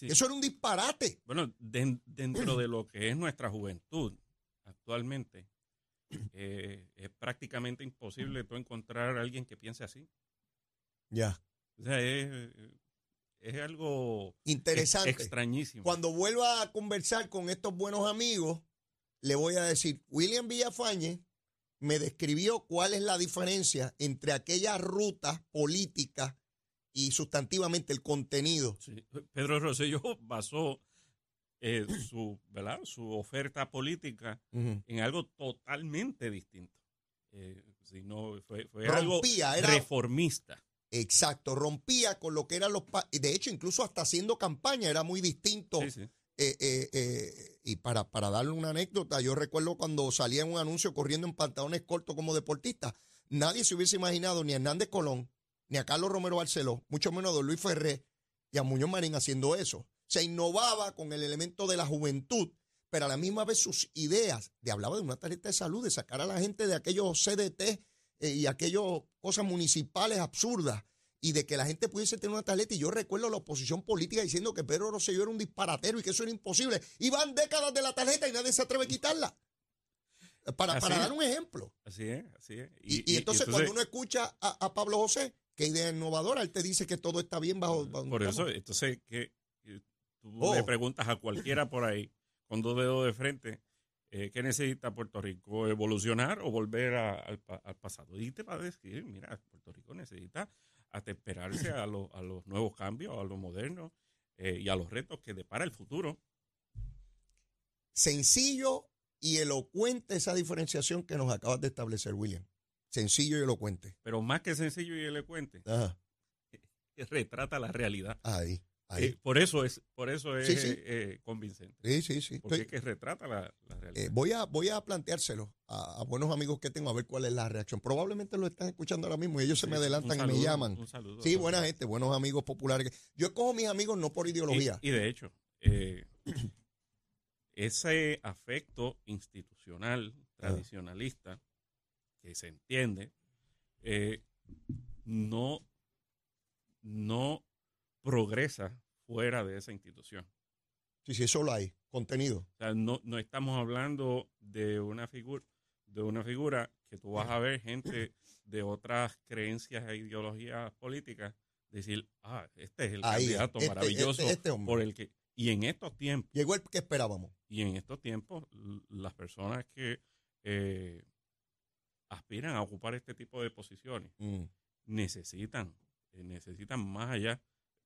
Eso 0.00 0.24
era 0.24 0.34
un 0.34 0.40
disparate. 0.40 1.20
Bueno, 1.24 1.54
dentro 1.58 2.56
de 2.56 2.68
lo 2.68 2.86
que 2.86 3.10
es 3.10 3.16
nuestra 3.16 3.50
juventud 3.50 4.18
actualmente, 4.64 5.48
eh, 6.32 6.88
es 6.96 7.10
prácticamente 7.10 7.84
imposible 7.84 8.44
tú 8.44 8.56
encontrar 8.56 9.16
a 9.16 9.20
alguien 9.20 9.44
que 9.44 9.56
piense 9.56 9.84
así. 9.84 10.08
Ya. 11.10 11.40
O 11.82 11.84
sea, 11.84 12.00
es, 12.00 12.50
es 13.40 13.60
algo 13.60 14.36
interesante. 14.44 15.10
extrañísimo. 15.10 15.82
Cuando 15.82 16.12
vuelva 16.12 16.62
a 16.62 16.70
conversar 16.70 17.28
con 17.28 17.50
estos 17.50 17.76
buenos 17.76 18.08
amigos, 18.08 18.62
le 19.20 19.34
voy 19.34 19.56
a 19.56 19.64
decir, 19.64 20.00
William 20.08 20.46
Villafañe 20.46 21.24
me 21.80 21.98
describió 21.98 22.60
cuál 22.60 22.94
es 22.94 23.02
la 23.02 23.18
diferencia 23.18 23.94
entre 23.98 24.32
aquella 24.32 24.78
ruta 24.78 25.44
política 25.50 26.38
y 26.92 27.10
sustantivamente 27.10 27.92
el 27.92 28.02
contenido. 28.02 28.78
Pedro 29.32 29.58
Rosselló 29.58 30.00
basó 30.20 30.80
eh, 31.60 31.86
su, 32.08 32.38
¿verdad? 32.50 32.78
su 32.84 33.10
oferta 33.10 33.70
política 33.70 34.40
en 34.52 35.00
algo 35.00 35.26
totalmente 35.26 36.30
distinto. 36.30 36.78
Eh, 37.32 37.60
fue, 38.46 38.88
algo 38.88 39.20
reformista. 39.62 40.62
Exacto, 40.92 41.56
rompía 41.56 42.20
con 42.20 42.34
lo 42.34 42.46
que 42.46 42.54
eran 42.56 42.72
los... 42.72 42.84
De 43.10 43.34
hecho, 43.34 43.50
incluso 43.50 43.82
hasta 43.82 44.02
haciendo 44.02 44.38
campaña 44.38 44.88
era 44.88 45.02
muy 45.02 45.20
distinto. 45.20 45.80
Eh, 46.38 47.60
y 47.64 47.76
para, 47.76 48.08
para 48.10 48.30
darle 48.30 48.52
una 48.52 48.70
anécdota, 48.70 49.20
yo 49.20 49.34
recuerdo 49.34 49.76
cuando 49.76 50.10
salía 50.12 50.42
en 50.42 50.52
un 50.52 50.58
anuncio 50.58 50.94
corriendo 50.94 51.26
en 51.26 51.34
pantalones 51.34 51.82
cortos 51.82 52.14
como 52.14 52.34
deportista, 52.34 52.96
nadie 53.28 53.64
se 53.64 53.74
hubiese 53.74 53.96
imaginado 53.96 54.44
ni 54.44 54.52
a 54.52 54.56
Hernández 54.56 54.88
Colón, 54.88 55.30
ni 55.68 55.78
a 55.78 55.84
Carlos 55.84 56.10
Romero 56.10 56.36
Barceló, 56.36 56.84
mucho 56.88 57.10
menos 57.10 57.32
a 57.32 57.34
Don 57.34 57.46
Luis 57.46 57.60
Ferré 57.60 58.04
y 58.52 58.58
a 58.58 58.62
Muñoz 58.62 58.90
Marín 58.90 59.14
haciendo 59.14 59.56
eso 59.56 59.86
se 60.12 60.22
innovaba 60.22 60.94
con 60.94 61.10
el 61.14 61.22
elemento 61.22 61.66
de 61.66 61.78
la 61.78 61.86
juventud, 61.86 62.50
pero 62.90 63.06
a 63.06 63.08
la 63.08 63.16
misma 63.16 63.46
vez 63.46 63.56
sus 63.56 63.90
ideas, 63.94 64.52
de 64.60 64.70
hablaba 64.70 64.96
de 64.96 65.02
una 65.02 65.16
tarjeta 65.16 65.48
de 65.48 65.54
salud, 65.54 65.82
de 65.82 65.90
sacar 65.90 66.20
a 66.20 66.26
la 66.26 66.38
gente 66.38 66.66
de 66.66 66.74
aquellos 66.74 67.24
CDT 67.24 67.82
eh, 68.22 68.30
y 68.30 68.46
aquellas 68.46 68.82
cosas 69.20 69.44
municipales 69.44 70.18
absurdas, 70.18 70.82
y 71.20 71.32
de 71.32 71.46
que 71.46 71.56
la 71.56 71.66
gente 71.66 71.88
pudiese 71.88 72.16
tener 72.16 72.32
una 72.32 72.42
tarjeta. 72.42 72.74
Y 72.74 72.78
yo 72.78 72.90
recuerdo 72.90 73.28
la 73.28 73.36
oposición 73.36 73.82
política 73.82 74.22
diciendo 74.22 74.54
que 74.54 74.64
Pedro 74.64 74.90
Rosselló 74.90 75.22
era 75.22 75.30
un 75.30 75.38
disparatero 75.38 76.00
y 76.00 76.02
que 76.02 76.10
eso 76.10 76.24
era 76.24 76.32
imposible. 76.32 76.80
Y 76.98 77.10
van 77.10 77.34
décadas 77.34 77.72
de 77.72 77.82
la 77.82 77.92
tarjeta 77.92 78.26
y 78.28 78.32
nadie 78.32 78.52
se 78.52 78.62
atreve 78.62 78.84
a 78.84 78.88
quitarla. 78.88 79.36
Para, 80.56 80.80
para 80.80 80.98
dar 80.98 81.12
un 81.12 81.22
ejemplo. 81.22 81.72
Así 81.84 82.08
es, 82.08 82.24
así 82.34 82.54
es. 82.54 82.70
Y, 82.82 83.16
entonces, 83.16 83.46
cuando 83.48 83.70
uno 83.70 83.80
escucha 83.80 84.36
a, 84.40 84.74
Pablo 84.74 84.98
José, 84.98 85.36
qué 85.54 85.66
idea 85.66 85.90
innovadora, 85.90 86.42
él 86.42 86.50
te 86.50 86.64
dice 86.64 86.88
que 86.88 86.96
todo 86.96 87.20
está 87.20 87.38
bien 87.38 87.60
bajo. 87.60 87.88
por 87.88 88.24
eso, 88.24 88.48
entonces, 88.48 88.98
que 89.06 89.30
Tú 90.22 90.30
le 90.30 90.60
oh. 90.60 90.64
preguntas 90.64 91.08
a 91.08 91.16
cualquiera 91.16 91.68
por 91.68 91.84
ahí, 91.84 92.12
con 92.46 92.62
dos 92.62 92.76
dedos 92.76 93.04
de 93.04 93.12
frente, 93.12 93.60
eh, 94.14 94.30
¿qué 94.30 94.42
necesita 94.42 94.94
Puerto 94.94 95.22
Rico? 95.22 95.66
¿Evolucionar 95.68 96.40
o 96.40 96.50
volver 96.50 96.94
al, 96.94 97.40
pasado? 97.80 98.20
Y 98.20 98.30
te 98.30 98.42
va 98.42 98.54
a 98.54 98.58
decir, 98.58 99.04
mira, 99.04 99.40
Puerto 99.50 99.72
Rico 99.72 99.94
necesita 99.94 100.50
atemperarse 100.90 101.70
a, 101.70 101.84
a 101.84 101.86
los 101.86 102.46
nuevos 102.46 102.76
cambios, 102.76 103.18
a 103.18 103.24
lo 103.24 103.38
moderno 103.38 103.90
eh, 104.36 104.58
y 104.60 104.68
a 104.68 104.76
los 104.76 104.90
retos 104.90 105.20
que 105.20 105.32
depara 105.32 105.64
el 105.64 105.70
futuro. 105.70 106.20
Sencillo 107.94 108.86
y 109.18 109.38
elocuente 109.38 110.16
esa 110.16 110.34
diferenciación 110.34 111.04
que 111.04 111.16
nos 111.16 111.32
acabas 111.32 111.62
de 111.62 111.68
establecer, 111.68 112.12
William. 112.12 112.46
Sencillo 112.90 113.38
y 113.38 113.42
elocuente. 113.42 113.96
Pero 114.02 114.20
más 114.20 114.42
que 114.42 114.54
sencillo 114.54 114.94
y 114.94 115.04
elocuente, 115.04 115.62
retrata 116.96 117.58
la 117.58 117.72
realidad. 117.72 118.20
Ahí. 118.22 118.62
Eh, 118.98 119.16
por 119.22 119.38
eso 119.38 119.64
es, 119.64 119.80
por 119.94 120.10
eso 120.10 120.36
es 120.36 120.48
eh, 120.50 121.20
convincente. 121.24 121.76
Sí, 121.82 122.02
sí, 122.02 122.20
sí. 122.20 122.38
Porque 122.38 122.62
es 122.62 122.66
que 122.66 122.80
retrata 122.80 123.26
la, 123.26 123.52
realidad. 123.68 123.96
Eh, 123.96 124.08
voy, 124.10 124.32
a, 124.32 124.44
voy 124.44 124.68
a 124.68 124.80
planteárselo 124.82 125.52
a, 125.66 126.04
buenos 126.04 126.32
amigos 126.32 126.58
que 126.60 126.70
tengo 126.70 126.90
a 126.90 126.92
ver 126.92 127.06
cuál 127.06 127.24
es 127.24 127.32
la 127.32 127.48
reacción. 127.48 127.80
Probablemente 127.80 128.36
lo 128.36 128.46
están 128.46 128.68
escuchando 128.68 129.06
ahora 129.06 129.16
mismo 129.16 129.40
y 129.40 129.44
ellos 129.44 129.58
se 129.58 129.66
me 129.66 129.76
adelantan 129.76 130.18
y 130.30 130.32
me 130.34 130.42
llaman. 130.42 130.78
Un 130.78 130.86
saludo 130.86 131.22
sí, 131.22 131.36
buena 131.36 131.62
gente, 131.62 131.84
buenos 131.84 132.14
amigos 132.14 132.44
populares. 132.44 132.92
Yo 133.14 133.28
escojo 133.28 133.54
mis 133.54 133.66
amigos 133.66 133.98
no 133.98 134.12
por 134.12 134.28
ideología. 134.28 134.78
Y, 134.82 134.90
de 134.90 135.08
hecho, 135.08 135.32
ese 137.54 138.20
afecto 138.22 138.98
institucional, 139.06 140.14
tradicionalista, 140.36 141.40
que 142.20 142.34
se 142.34 142.48
entiende, 142.48 143.12
no, 145.04 145.66
no 146.82 147.44
progresa 148.02 148.76
fuera 149.12 149.44
de 149.44 149.58
esa 149.58 149.72
institución. 149.72 150.26
Sí, 151.04 151.14
sí, 151.14 151.24
eso 151.24 151.42
lo 151.42 151.52
hay, 151.52 151.74
contenido. 151.88 152.46
O 152.54 152.56
sea, 152.58 152.74
no, 152.74 153.00
no 153.04 153.18
estamos 153.18 153.58
hablando 153.58 154.30
de 154.40 154.80
una 154.80 155.08
figura 155.08 155.44
de 155.86 156.00
una 156.00 156.24
figura 156.24 156.72
que 156.88 156.96
tú 156.96 157.12
vas 157.12 157.28
a 157.28 157.38
ver 157.38 157.60
gente 157.60 158.14
de 158.44 158.62
otras 158.62 159.18
creencias 159.26 159.86
e 159.90 159.96
ideologías 159.96 160.72
políticas 160.72 161.34
decir, 161.70 162.08
ah, 162.22 162.48
este 162.54 162.86
es 162.86 162.92
el 162.92 163.02
candidato 163.02 163.58
este, 163.58 163.68
maravilloso 163.68 164.22
este, 164.22 164.50
este 164.50 164.64
por 164.64 164.80
el 164.80 164.94
que 164.94 165.10
y 165.34 165.50
en 165.50 165.62
estos 165.62 165.96
tiempos 165.96 166.30
llegó 166.32 166.54
el 166.54 166.62
que 166.62 166.78
esperábamos. 166.78 167.32
Y 167.48 167.62
en 167.62 167.76
estos 167.76 168.00
tiempos 168.00 168.44
las 168.88 169.14
personas 169.14 169.64
que 169.74 170.00
eh, 170.44 171.04
aspiran 172.08 172.54
a 172.56 172.62
ocupar 172.62 172.94
este 172.94 173.14
tipo 173.14 173.42
de 173.42 173.50
posiciones 173.50 174.12
mm. 174.18 174.44
necesitan 174.86 175.74
eh, 176.12 176.24
necesitan 176.24 176.86
más 176.86 177.10
allá 177.10 177.42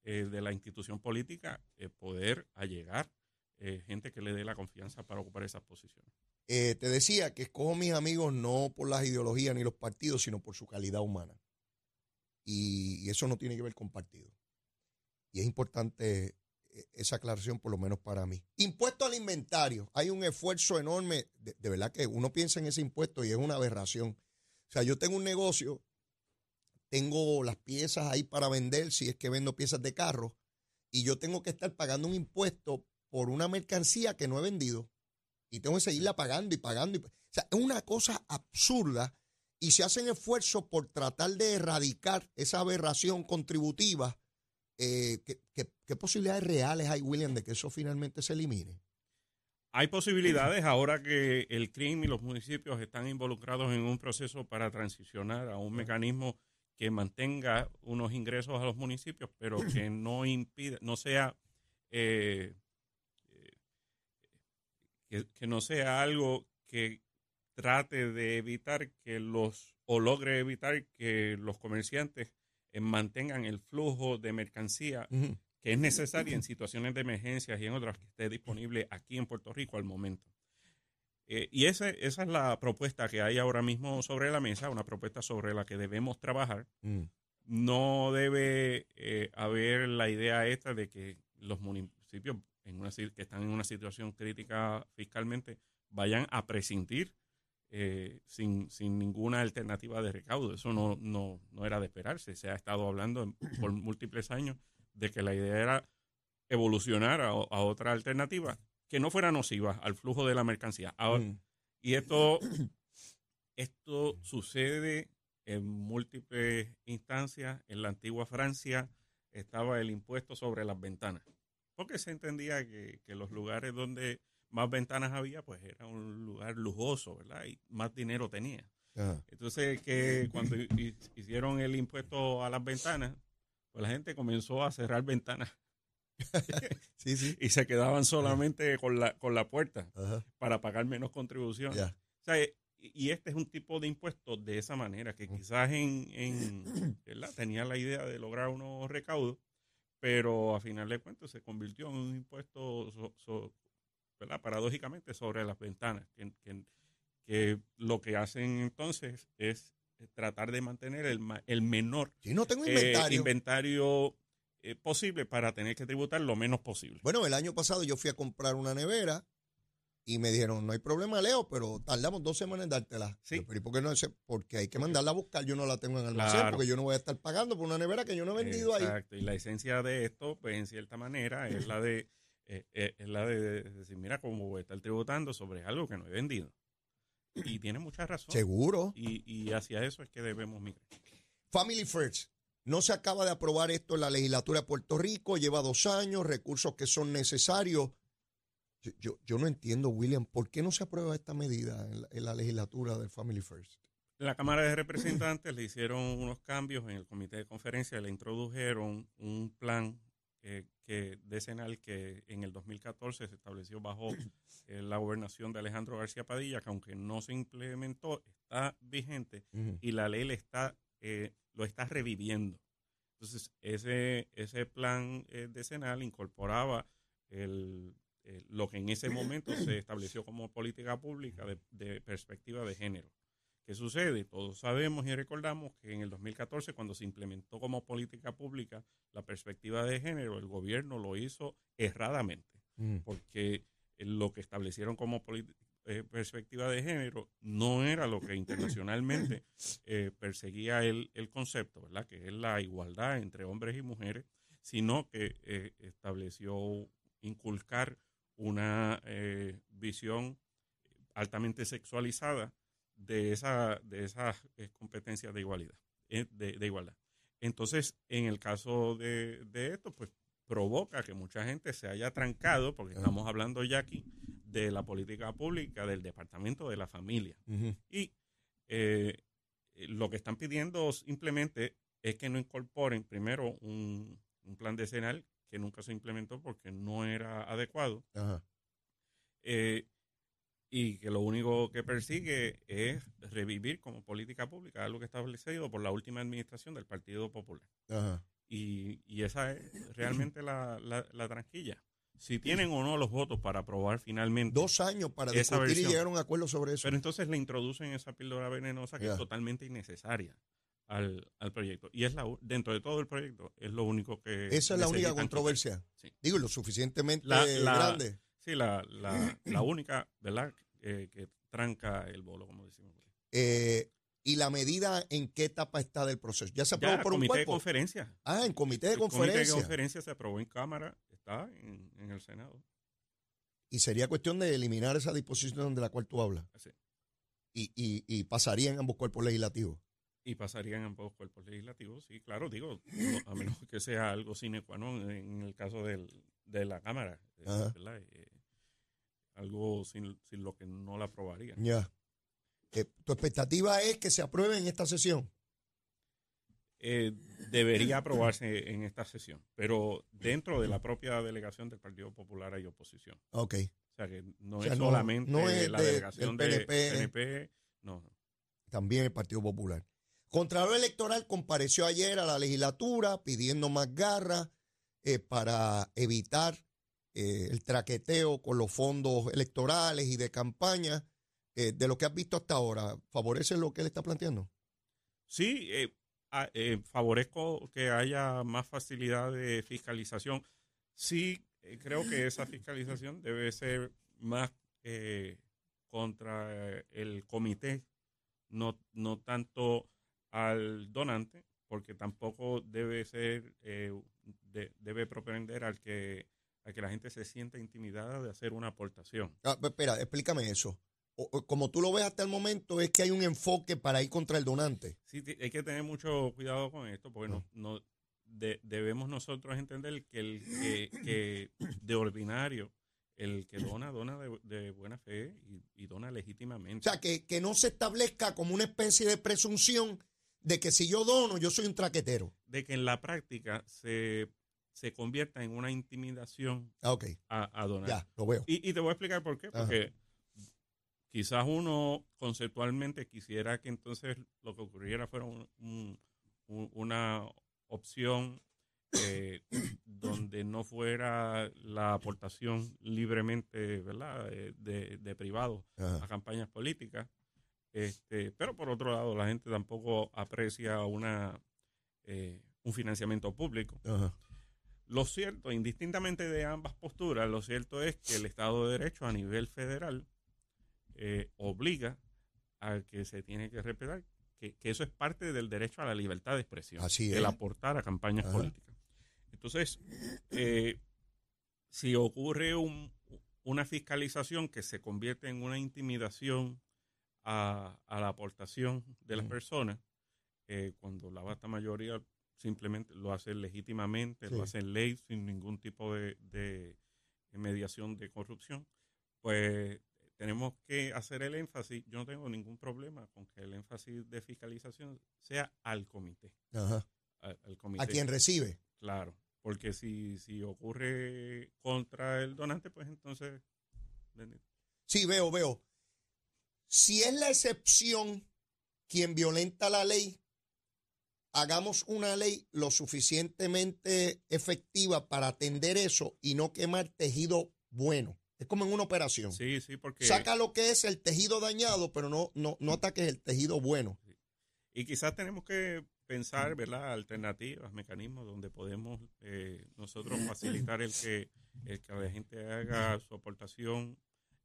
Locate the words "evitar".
68.36-68.90, 70.38-70.84, 375.94-376.62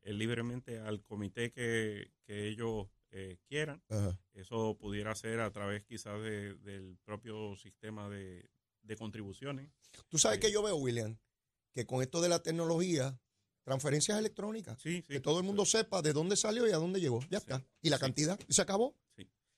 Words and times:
eh, 0.03 0.13
libremente 0.13 0.79
al 0.79 1.03
comité 1.03 1.51
que, 1.51 2.11
que 2.25 2.47
ellos 2.47 2.87
eh, 3.11 3.37
quieran. 3.49 3.83
Ajá. 3.89 4.17
Eso 4.33 4.77
pudiera 4.79 5.13
ser 5.15 5.41
a 5.41 5.51
través 5.51 5.83
quizás 5.83 6.21
de- 6.21 6.55
del 6.55 6.97
propio 7.03 7.55
sistema 7.57 8.07
de, 8.09 8.49
de 8.83 8.95
contribuciones. 8.95 9.69
Tú 10.07 10.17
sabes 10.17 10.37
Sí. 10.37 10.47
que 10.47 10.51
yo 10.53 10.63
veo, 10.63 10.77
William, 10.77 11.17
que 11.73 11.85
con 11.85 12.01
esto 12.01 12.21
de 12.21 12.29
la 12.29 12.41
tecnología, 12.41 13.19
transferencias 13.63 14.17
electrónicas, 14.19 14.81
Sí, 14.81 14.97
sí. 14.97 15.03
que 15.07 15.19
todo 15.19 15.39
el 15.39 15.45
mundo 15.45 15.65
sepa 15.65 16.01
de 16.01 16.13
dónde 16.13 16.35
salió 16.35 16.67
y 16.67 16.71
a 16.71 16.77
dónde 16.77 16.99
llegó. 16.99 17.19
Ya 17.29 17.37
está. 17.39 17.63
Y 17.81 17.89
la 17.89 17.99
cantidad, 17.99 18.39
y 18.47 18.53
se 18.53 18.61
acabó. 18.61 18.95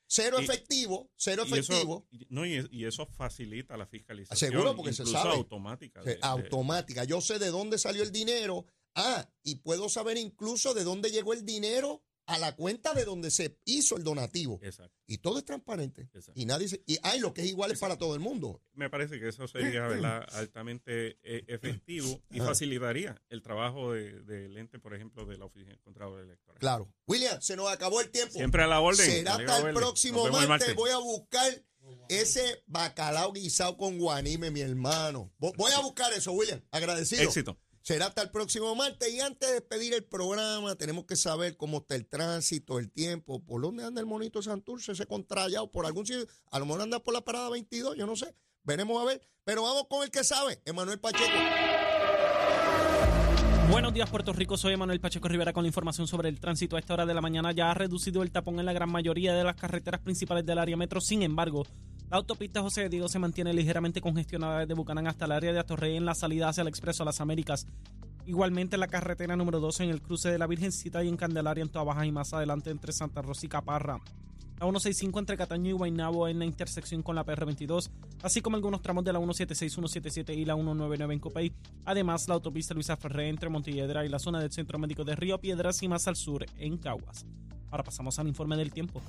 Cero 0.05 0.37
Y- 0.39 0.43
efectivo, 0.43 1.09
cero 1.15 1.43
Y 1.47 1.53
efectivo. 1.53 2.05
y- 2.11 2.27
no, 2.29 2.45
y, 2.45 2.67
y 2.71 2.85
eso 2.85 3.05
facilita 3.07 3.75
la 3.77 3.87
fiscalización. 3.87 4.51
Seguro, 4.51 4.75
porque 4.75 4.93
se 4.93 5.05
sabe. 5.05 5.31
automática. 5.31 6.03
De- 6.03 6.15
de- 6.15 6.19
automática. 6.21 7.03
Yo 7.05 7.19
sé 7.21 7.39
de 7.39 7.47
dónde 7.49 7.77
salió 7.79 8.03
el 8.03 8.11
dinero. 8.11 8.65
Ah, 8.95 9.27
y 9.41 9.55
puedo 9.55 9.89
saber 9.89 10.17
incluso 10.17 10.75
de 10.75 10.83
dónde 10.83 11.09
llegó 11.09 11.33
el 11.33 11.43
dinero 11.45 12.03
a 12.25 12.39
la 12.39 12.55
cuenta 12.55 12.93
de 12.93 13.03
donde 13.05 13.29
se 13.31 13.57
hizo 13.65 13.97
el 13.97 14.03
donativo. 14.03 14.59
Exacto, 14.63 14.95
Y 15.07 15.17
todo 15.17 15.37
es 15.39 15.45
transparente. 15.45 16.03
exacto. 16.13 16.31
Y 16.39 16.45
nadie 16.45 16.67
se, 16.69 16.81
y 16.85 16.97
hay 17.03 17.19
lo 17.19 17.33
que 17.33 17.41
es 17.41 17.47
igual 17.47 17.71
es 17.71 17.79
para 17.79 17.97
todo 17.97 18.13
el 18.15 18.21
mundo. 18.21 18.61
Me 18.73 18.89
parece 18.89 19.19
que 19.19 19.27
eso 19.27 19.47
sería 19.47 19.87
¿verdad? 19.87 20.25
altamente 20.33 21.17
eh, 21.23 21.43
efectivo 21.47 22.21
y 22.31 22.39
facilitaría 22.39 23.21
el 23.29 23.41
trabajo 23.41 23.91
de- 23.91 24.21
del 24.23 24.55
ente, 24.57 24.79
por 24.79 24.93
ejemplo, 24.95 25.25
de 25.25 25.37
la 25.37 25.45
Oficina 25.45 25.71
del 25.71 25.81
Contralor 25.81 26.21
Electoral. 26.21 26.59
Claro. 26.59 26.93
William, 27.07 27.41
se 27.41 27.55
nos 27.57 27.69
acabó 27.71 27.99
el 28.01 28.09
tiempo. 28.09 28.33
Siempre 28.33 28.63
a 28.63 28.67
la 28.67 28.79
orden. 28.79 29.05
Será 29.05 29.33
hasta 29.35 29.57
el 29.69 29.73
próximo 29.75 30.25
el 30.27 30.47
martes. 30.47 30.75
Voy 30.75 30.91
a 30.91 30.97
buscar 30.97 31.51
ese 32.07 32.63
bacalao 32.67 33.33
guisado 33.33 33.75
con 33.77 33.97
guanime, 33.97 34.49
mi 34.51 34.61
hermano. 34.61 35.33
Vo- 35.39 35.53
Voy 35.57 35.71
a 35.73 35.79
buscar 35.81 36.13
eso, 36.13 36.31
William. 36.31 36.61
Agradecido. 36.71 37.21
Éxito. 37.23 37.57
Será 37.83 38.05
hasta 38.05 38.21
el 38.21 38.31
próximo 38.31 38.73
martes. 38.75 39.13
Y 39.13 39.19
antes 39.19 39.45
de 39.45 39.55
despedir 39.55 39.93
el 39.93 40.05
programa, 40.05 40.75
tenemos 40.75 41.03
que 41.03 41.17
saber 41.17 41.57
cómo 41.57 41.79
está 41.79 41.95
el 41.95 42.07
tránsito, 42.07 42.79
el 42.79 42.89
tiempo, 42.89 43.43
por 43.43 43.61
dónde 43.61 43.83
anda 43.83 43.99
el 43.99 44.07
monito 44.07 44.41
Santurce, 44.41 44.93
ese 44.93 45.05
contrallado, 45.05 45.69
por 45.69 45.85
algún 45.85 46.05
sitio. 46.05 46.25
A 46.49 46.59
lo 46.59 46.65
mejor 46.65 46.81
anda 46.81 47.03
por 47.03 47.13
la 47.13 47.25
parada 47.25 47.49
22, 47.49 47.97
yo 47.97 48.05
no 48.05 48.15
sé. 48.15 48.33
Veremos 48.63 49.01
a 49.01 49.05
ver. 49.05 49.21
Pero 49.43 49.63
vamos 49.63 49.87
con 49.89 50.01
el 50.01 50.11
que 50.11 50.23
sabe, 50.23 50.61
Emanuel 50.63 51.01
Pacheco. 51.01 51.37
Buenos 53.69 53.93
días, 53.93 54.09
Puerto 54.09 54.31
Rico. 54.31 54.55
Soy 54.55 54.77
Manuel 54.77 55.01
Pacheco 55.01 55.27
Rivera 55.27 55.51
con 55.51 55.63
la 55.63 55.67
información 55.67 56.07
sobre 56.07 56.29
el 56.29 56.39
tránsito. 56.39 56.77
A 56.77 56.79
esta 56.79 56.93
hora 56.93 57.05
de 57.05 57.13
la 57.13 57.19
mañana 57.21 57.51
ya 57.51 57.69
ha 57.69 57.73
reducido 57.73 58.23
el 58.23 58.31
tapón 58.31 58.59
en 58.61 58.65
la 58.65 58.71
gran 58.71 58.89
mayoría 58.89 59.33
de 59.33 59.43
las 59.43 59.57
carreteras 59.57 59.99
principales 59.99 60.45
del 60.45 60.59
área 60.59 60.77
metro. 60.77 61.01
Sin 61.01 61.21
embargo, 61.21 61.65
la 62.09 62.17
autopista 62.17 62.61
José 62.61 62.81
de 62.81 62.89
Diego 62.89 63.07
se 63.07 63.19
mantiene 63.19 63.53
ligeramente 63.53 64.01
congestionada 64.01 64.59
desde 64.59 64.73
Bucanán 64.73 65.07
hasta 65.07 65.25
el 65.25 65.31
área 65.31 65.53
de 65.53 65.59
Atorrey 65.59 65.95
en 65.95 66.05
la 66.05 66.15
salida 66.15 66.49
hacia 66.49 66.61
el 66.61 66.67
Expreso 66.67 67.03
a 67.03 67.05
las 67.05 67.21
Américas. 67.21 67.65
Igualmente 68.25 68.75
en 68.75 68.81
la 68.81 68.87
carretera 68.87 69.35
número 69.35 69.59
12 69.59 69.83
en 69.83 69.89
el 69.89 70.01
cruce 70.01 70.29
de 70.29 70.37
la 70.37 70.47
Virgencita 70.47 71.03
y 71.03 71.09
en 71.09 71.17
Candelaria 71.17 71.61
en 71.61 71.69
Toa 71.69 71.83
Baja 71.83 72.05
y 72.05 72.11
más 72.11 72.33
adelante 72.33 72.69
entre 72.69 72.93
Santa 72.93 73.21
Rosa 73.21 73.45
y 73.45 73.49
Caparra. 73.49 73.99
La 74.59 74.67
165 74.67 75.19
entre 75.19 75.35
Cataño 75.35 75.71
y 75.71 75.73
Guaynabo 75.73 76.27
en 76.27 76.39
la 76.39 76.45
intersección 76.45 77.01
con 77.01 77.15
la 77.15 77.25
PR22, 77.25 77.89
así 78.21 78.39
como 78.41 78.55
algunos 78.55 78.81
tramos 78.81 79.03
de 79.03 79.11
la 79.11 79.19
176, 79.19 79.73
177 79.73 80.33
y 80.35 80.45
la 80.45 80.53
199 80.53 81.13
en 81.13 81.19
Copey. 81.19 81.53
Además, 81.83 82.27
la 82.29 82.35
autopista 82.35 82.73
Luisa 82.73 82.95
Ferré 82.95 83.27
entre 83.27 83.49
Montelledra 83.49 84.05
y 84.05 84.09
la 84.09 84.19
zona 84.19 84.39
del 84.39 84.51
Centro 84.51 84.79
Médico 84.79 85.03
de 85.03 85.15
Río 85.15 85.39
Piedras 85.39 85.83
y 85.83 85.87
más 85.87 86.07
al 86.07 86.15
sur 86.15 86.45
en 86.57 86.77
Caguas. 86.77 87.25
Ahora 87.71 87.83
pasamos 87.83 88.19
al 88.19 88.27
informe 88.27 88.55
del 88.55 88.71
tiempo. 88.71 89.01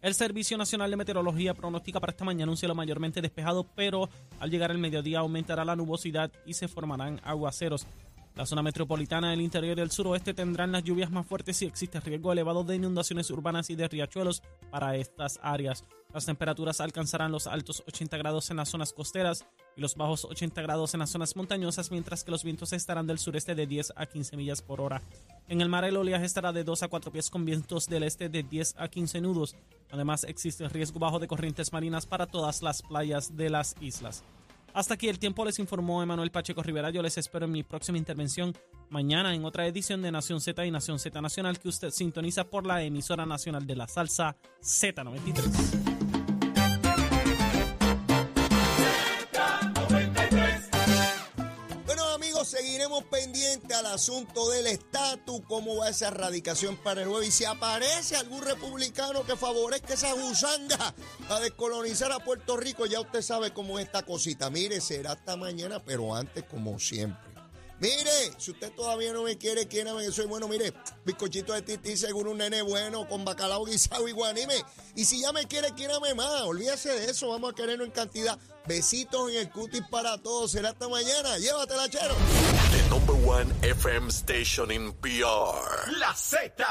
El 0.00 0.14
Servicio 0.14 0.56
Nacional 0.56 0.90
de 0.90 0.96
Meteorología 0.96 1.54
pronostica 1.54 1.98
para 1.98 2.12
esta 2.12 2.24
mañana 2.24 2.52
un 2.52 2.56
cielo 2.56 2.74
mayormente 2.74 3.20
despejado, 3.20 3.66
pero 3.74 4.08
al 4.38 4.48
llegar 4.48 4.70
el 4.70 4.78
mediodía 4.78 5.18
aumentará 5.18 5.64
la 5.64 5.74
nubosidad 5.74 6.30
y 6.46 6.54
se 6.54 6.68
formarán 6.68 7.20
aguaceros. 7.24 7.84
La 8.38 8.46
zona 8.46 8.62
metropolitana 8.62 9.30
del 9.30 9.40
interior 9.40 9.76
y 9.76 9.80
el 9.80 9.90
suroeste 9.90 10.32
tendrán 10.32 10.70
las 10.70 10.84
lluvias 10.84 11.10
más 11.10 11.26
fuertes 11.26 11.60
y 11.60 11.66
existe 11.66 11.98
riesgo 11.98 12.30
elevado 12.30 12.62
de 12.62 12.76
inundaciones 12.76 13.28
urbanas 13.32 13.68
y 13.68 13.74
de 13.74 13.88
riachuelos 13.88 14.44
para 14.70 14.94
estas 14.94 15.40
áreas. 15.42 15.82
Las 16.14 16.26
temperaturas 16.26 16.80
alcanzarán 16.80 17.32
los 17.32 17.48
altos 17.48 17.82
80 17.88 18.16
grados 18.16 18.48
en 18.52 18.58
las 18.58 18.68
zonas 18.68 18.92
costeras 18.92 19.44
y 19.76 19.80
los 19.80 19.96
bajos 19.96 20.24
80 20.24 20.62
grados 20.62 20.94
en 20.94 21.00
las 21.00 21.10
zonas 21.10 21.34
montañosas, 21.34 21.90
mientras 21.90 22.22
que 22.22 22.30
los 22.30 22.44
vientos 22.44 22.72
estarán 22.72 23.08
del 23.08 23.18
sureste 23.18 23.56
de 23.56 23.66
10 23.66 23.94
a 23.96 24.06
15 24.06 24.36
millas 24.36 24.62
por 24.62 24.80
hora. 24.80 25.02
En 25.48 25.60
el 25.60 25.68
mar 25.68 25.84
el 25.84 25.96
oleaje 25.96 26.24
estará 26.24 26.52
de 26.52 26.62
2 26.62 26.84
a 26.84 26.88
4 26.88 27.10
pies 27.10 27.30
con 27.30 27.44
vientos 27.44 27.88
del 27.88 28.04
este 28.04 28.28
de 28.28 28.44
10 28.44 28.76
a 28.78 28.86
15 28.86 29.20
nudos. 29.20 29.56
Además 29.90 30.22
existe 30.22 30.68
riesgo 30.68 31.00
bajo 31.00 31.18
de 31.18 31.26
corrientes 31.26 31.72
marinas 31.72 32.06
para 32.06 32.26
todas 32.26 32.62
las 32.62 32.82
playas 32.82 33.36
de 33.36 33.50
las 33.50 33.74
islas. 33.80 34.22
Hasta 34.78 34.94
aquí 34.94 35.08
el 35.08 35.18
tiempo 35.18 35.44
les 35.44 35.58
informó 35.58 36.04
Emanuel 36.04 36.30
Pacheco 36.30 36.62
Rivera. 36.62 36.90
Yo 36.90 37.02
les 37.02 37.18
espero 37.18 37.46
en 37.46 37.50
mi 37.50 37.64
próxima 37.64 37.98
intervención 37.98 38.56
mañana 38.90 39.34
en 39.34 39.44
otra 39.44 39.66
edición 39.66 40.02
de 40.02 40.12
Nación 40.12 40.40
Z 40.40 40.64
y 40.64 40.70
Nación 40.70 41.00
Z 41.00 41.20
Nacional 41.20 41.58
que 41.58 41.68
usted 41.68 41.90
sintoniza 41.90 42.44
por 42.44 42.64
la 42.64 42.84
emisora 42.84 43.26
nacional 43.26 43.66
de 43.66 43.74
la 43.74 43.88
salsa 43.88 44.36
Z93. 44.62 45.77
Seguiremos 52.98 53.04
pendientes 53.04 53.76
al 53.76 53.86
asunto 53.86 54.50
del 54.50 54.66
estatus, 54.66 55.40
cómo 55.46 55.76
va 55.76 55.88
esa 55.88 56.08
erradicación 56.08 56.76
para 56.76 57.02
el 57.02 57.08
jueves. 57.08 57.28
Y 57.28 57.32
si 57.32 57.44
aparece 57.44 58.16
algún 58.16 58.42
republicano 58.42 59.24
que 59.24 59.36
favorezca 59.36 59.94
esa 59.94 60.12
gusanga 60.12 60.94
a 61.28 61.40
descolonizar 61.40 62.12
a 62.12 62.18
Puerto 62.18 62.56
Rico, 62.56 62.86
ya 62.86 63.00
usted 63.00 63.22
sabe 63.22 63.52
cómo 63.52 63.78
es 63.78 63.86
esta 63.86 64.02
cosita. 64.02 64.50
Mire, 64.50 64.80
será 64.80 65.12
hasta 65.12 65.36
mañana, 65.36 65.82
pero 65.84 66.14
antes, 66.14 66.44
como 66.44 66.78
siempre. 66.78 67.27
Mire, 67.80 68.32
si 68.38 68.50
usted 68.50 68.72
todavía 68.72 69.12
no 69.12 69.22
me 69.22 69.38
quiere, 69.38 69.68
quiérame 69.68 70.04
que 70.04 70.12
soy 70.12 70.26
bueno. 70.26 70.48
Mire, 70.48 70.72
bizcochito 71.04 71.52
de 71.52 71.62
titi, 71.62 71.96
seguro 71.96 72.32
un 72.32 72.38
nene 72.38 72.62
bueno, 72.62 73.06
con 73.08 73.24
bacalao 73.24 73.64
guisado 73.64 74.08
y 74.08 74.12
guanime. 74.12 74.64
Y 74.96 75.04
si 75.04 75.20
ya 75.20 75.32
me 75.32 75.46
quiere, 75.46 75.72
quiérame 75.74 76.14
más. 76.14 76.42
Olvídese 76.42 76.90
de 76.90 77.10
eso, 77.10 77.28
vamos 77.28 77.52
a 77.52 77.54
quererlo 77.54 77.84
en 77.84 77.92
cantidad. 77.92 78.38
Besitos 78.66 79.30
en 79.30 79.36
el 79.36 79.50
cutis 79.50 79.82
para 79.90 80.18
todos. 80.18 80.50
Será 80.50 80.70
hasta 80.70 80.88
mañana. 80.88 81.38
Llévatela, 81.38 81.88
chero. 81.88 82.14
The 82.72 82.88
number 82.90 83.14
one 83.14 83.52
FM 83.62 84.10
station 84.10 84.70
in 84.70 84.92
PR. 84.94 85.92
La 85.98 86.14
Z. 86.14 86.64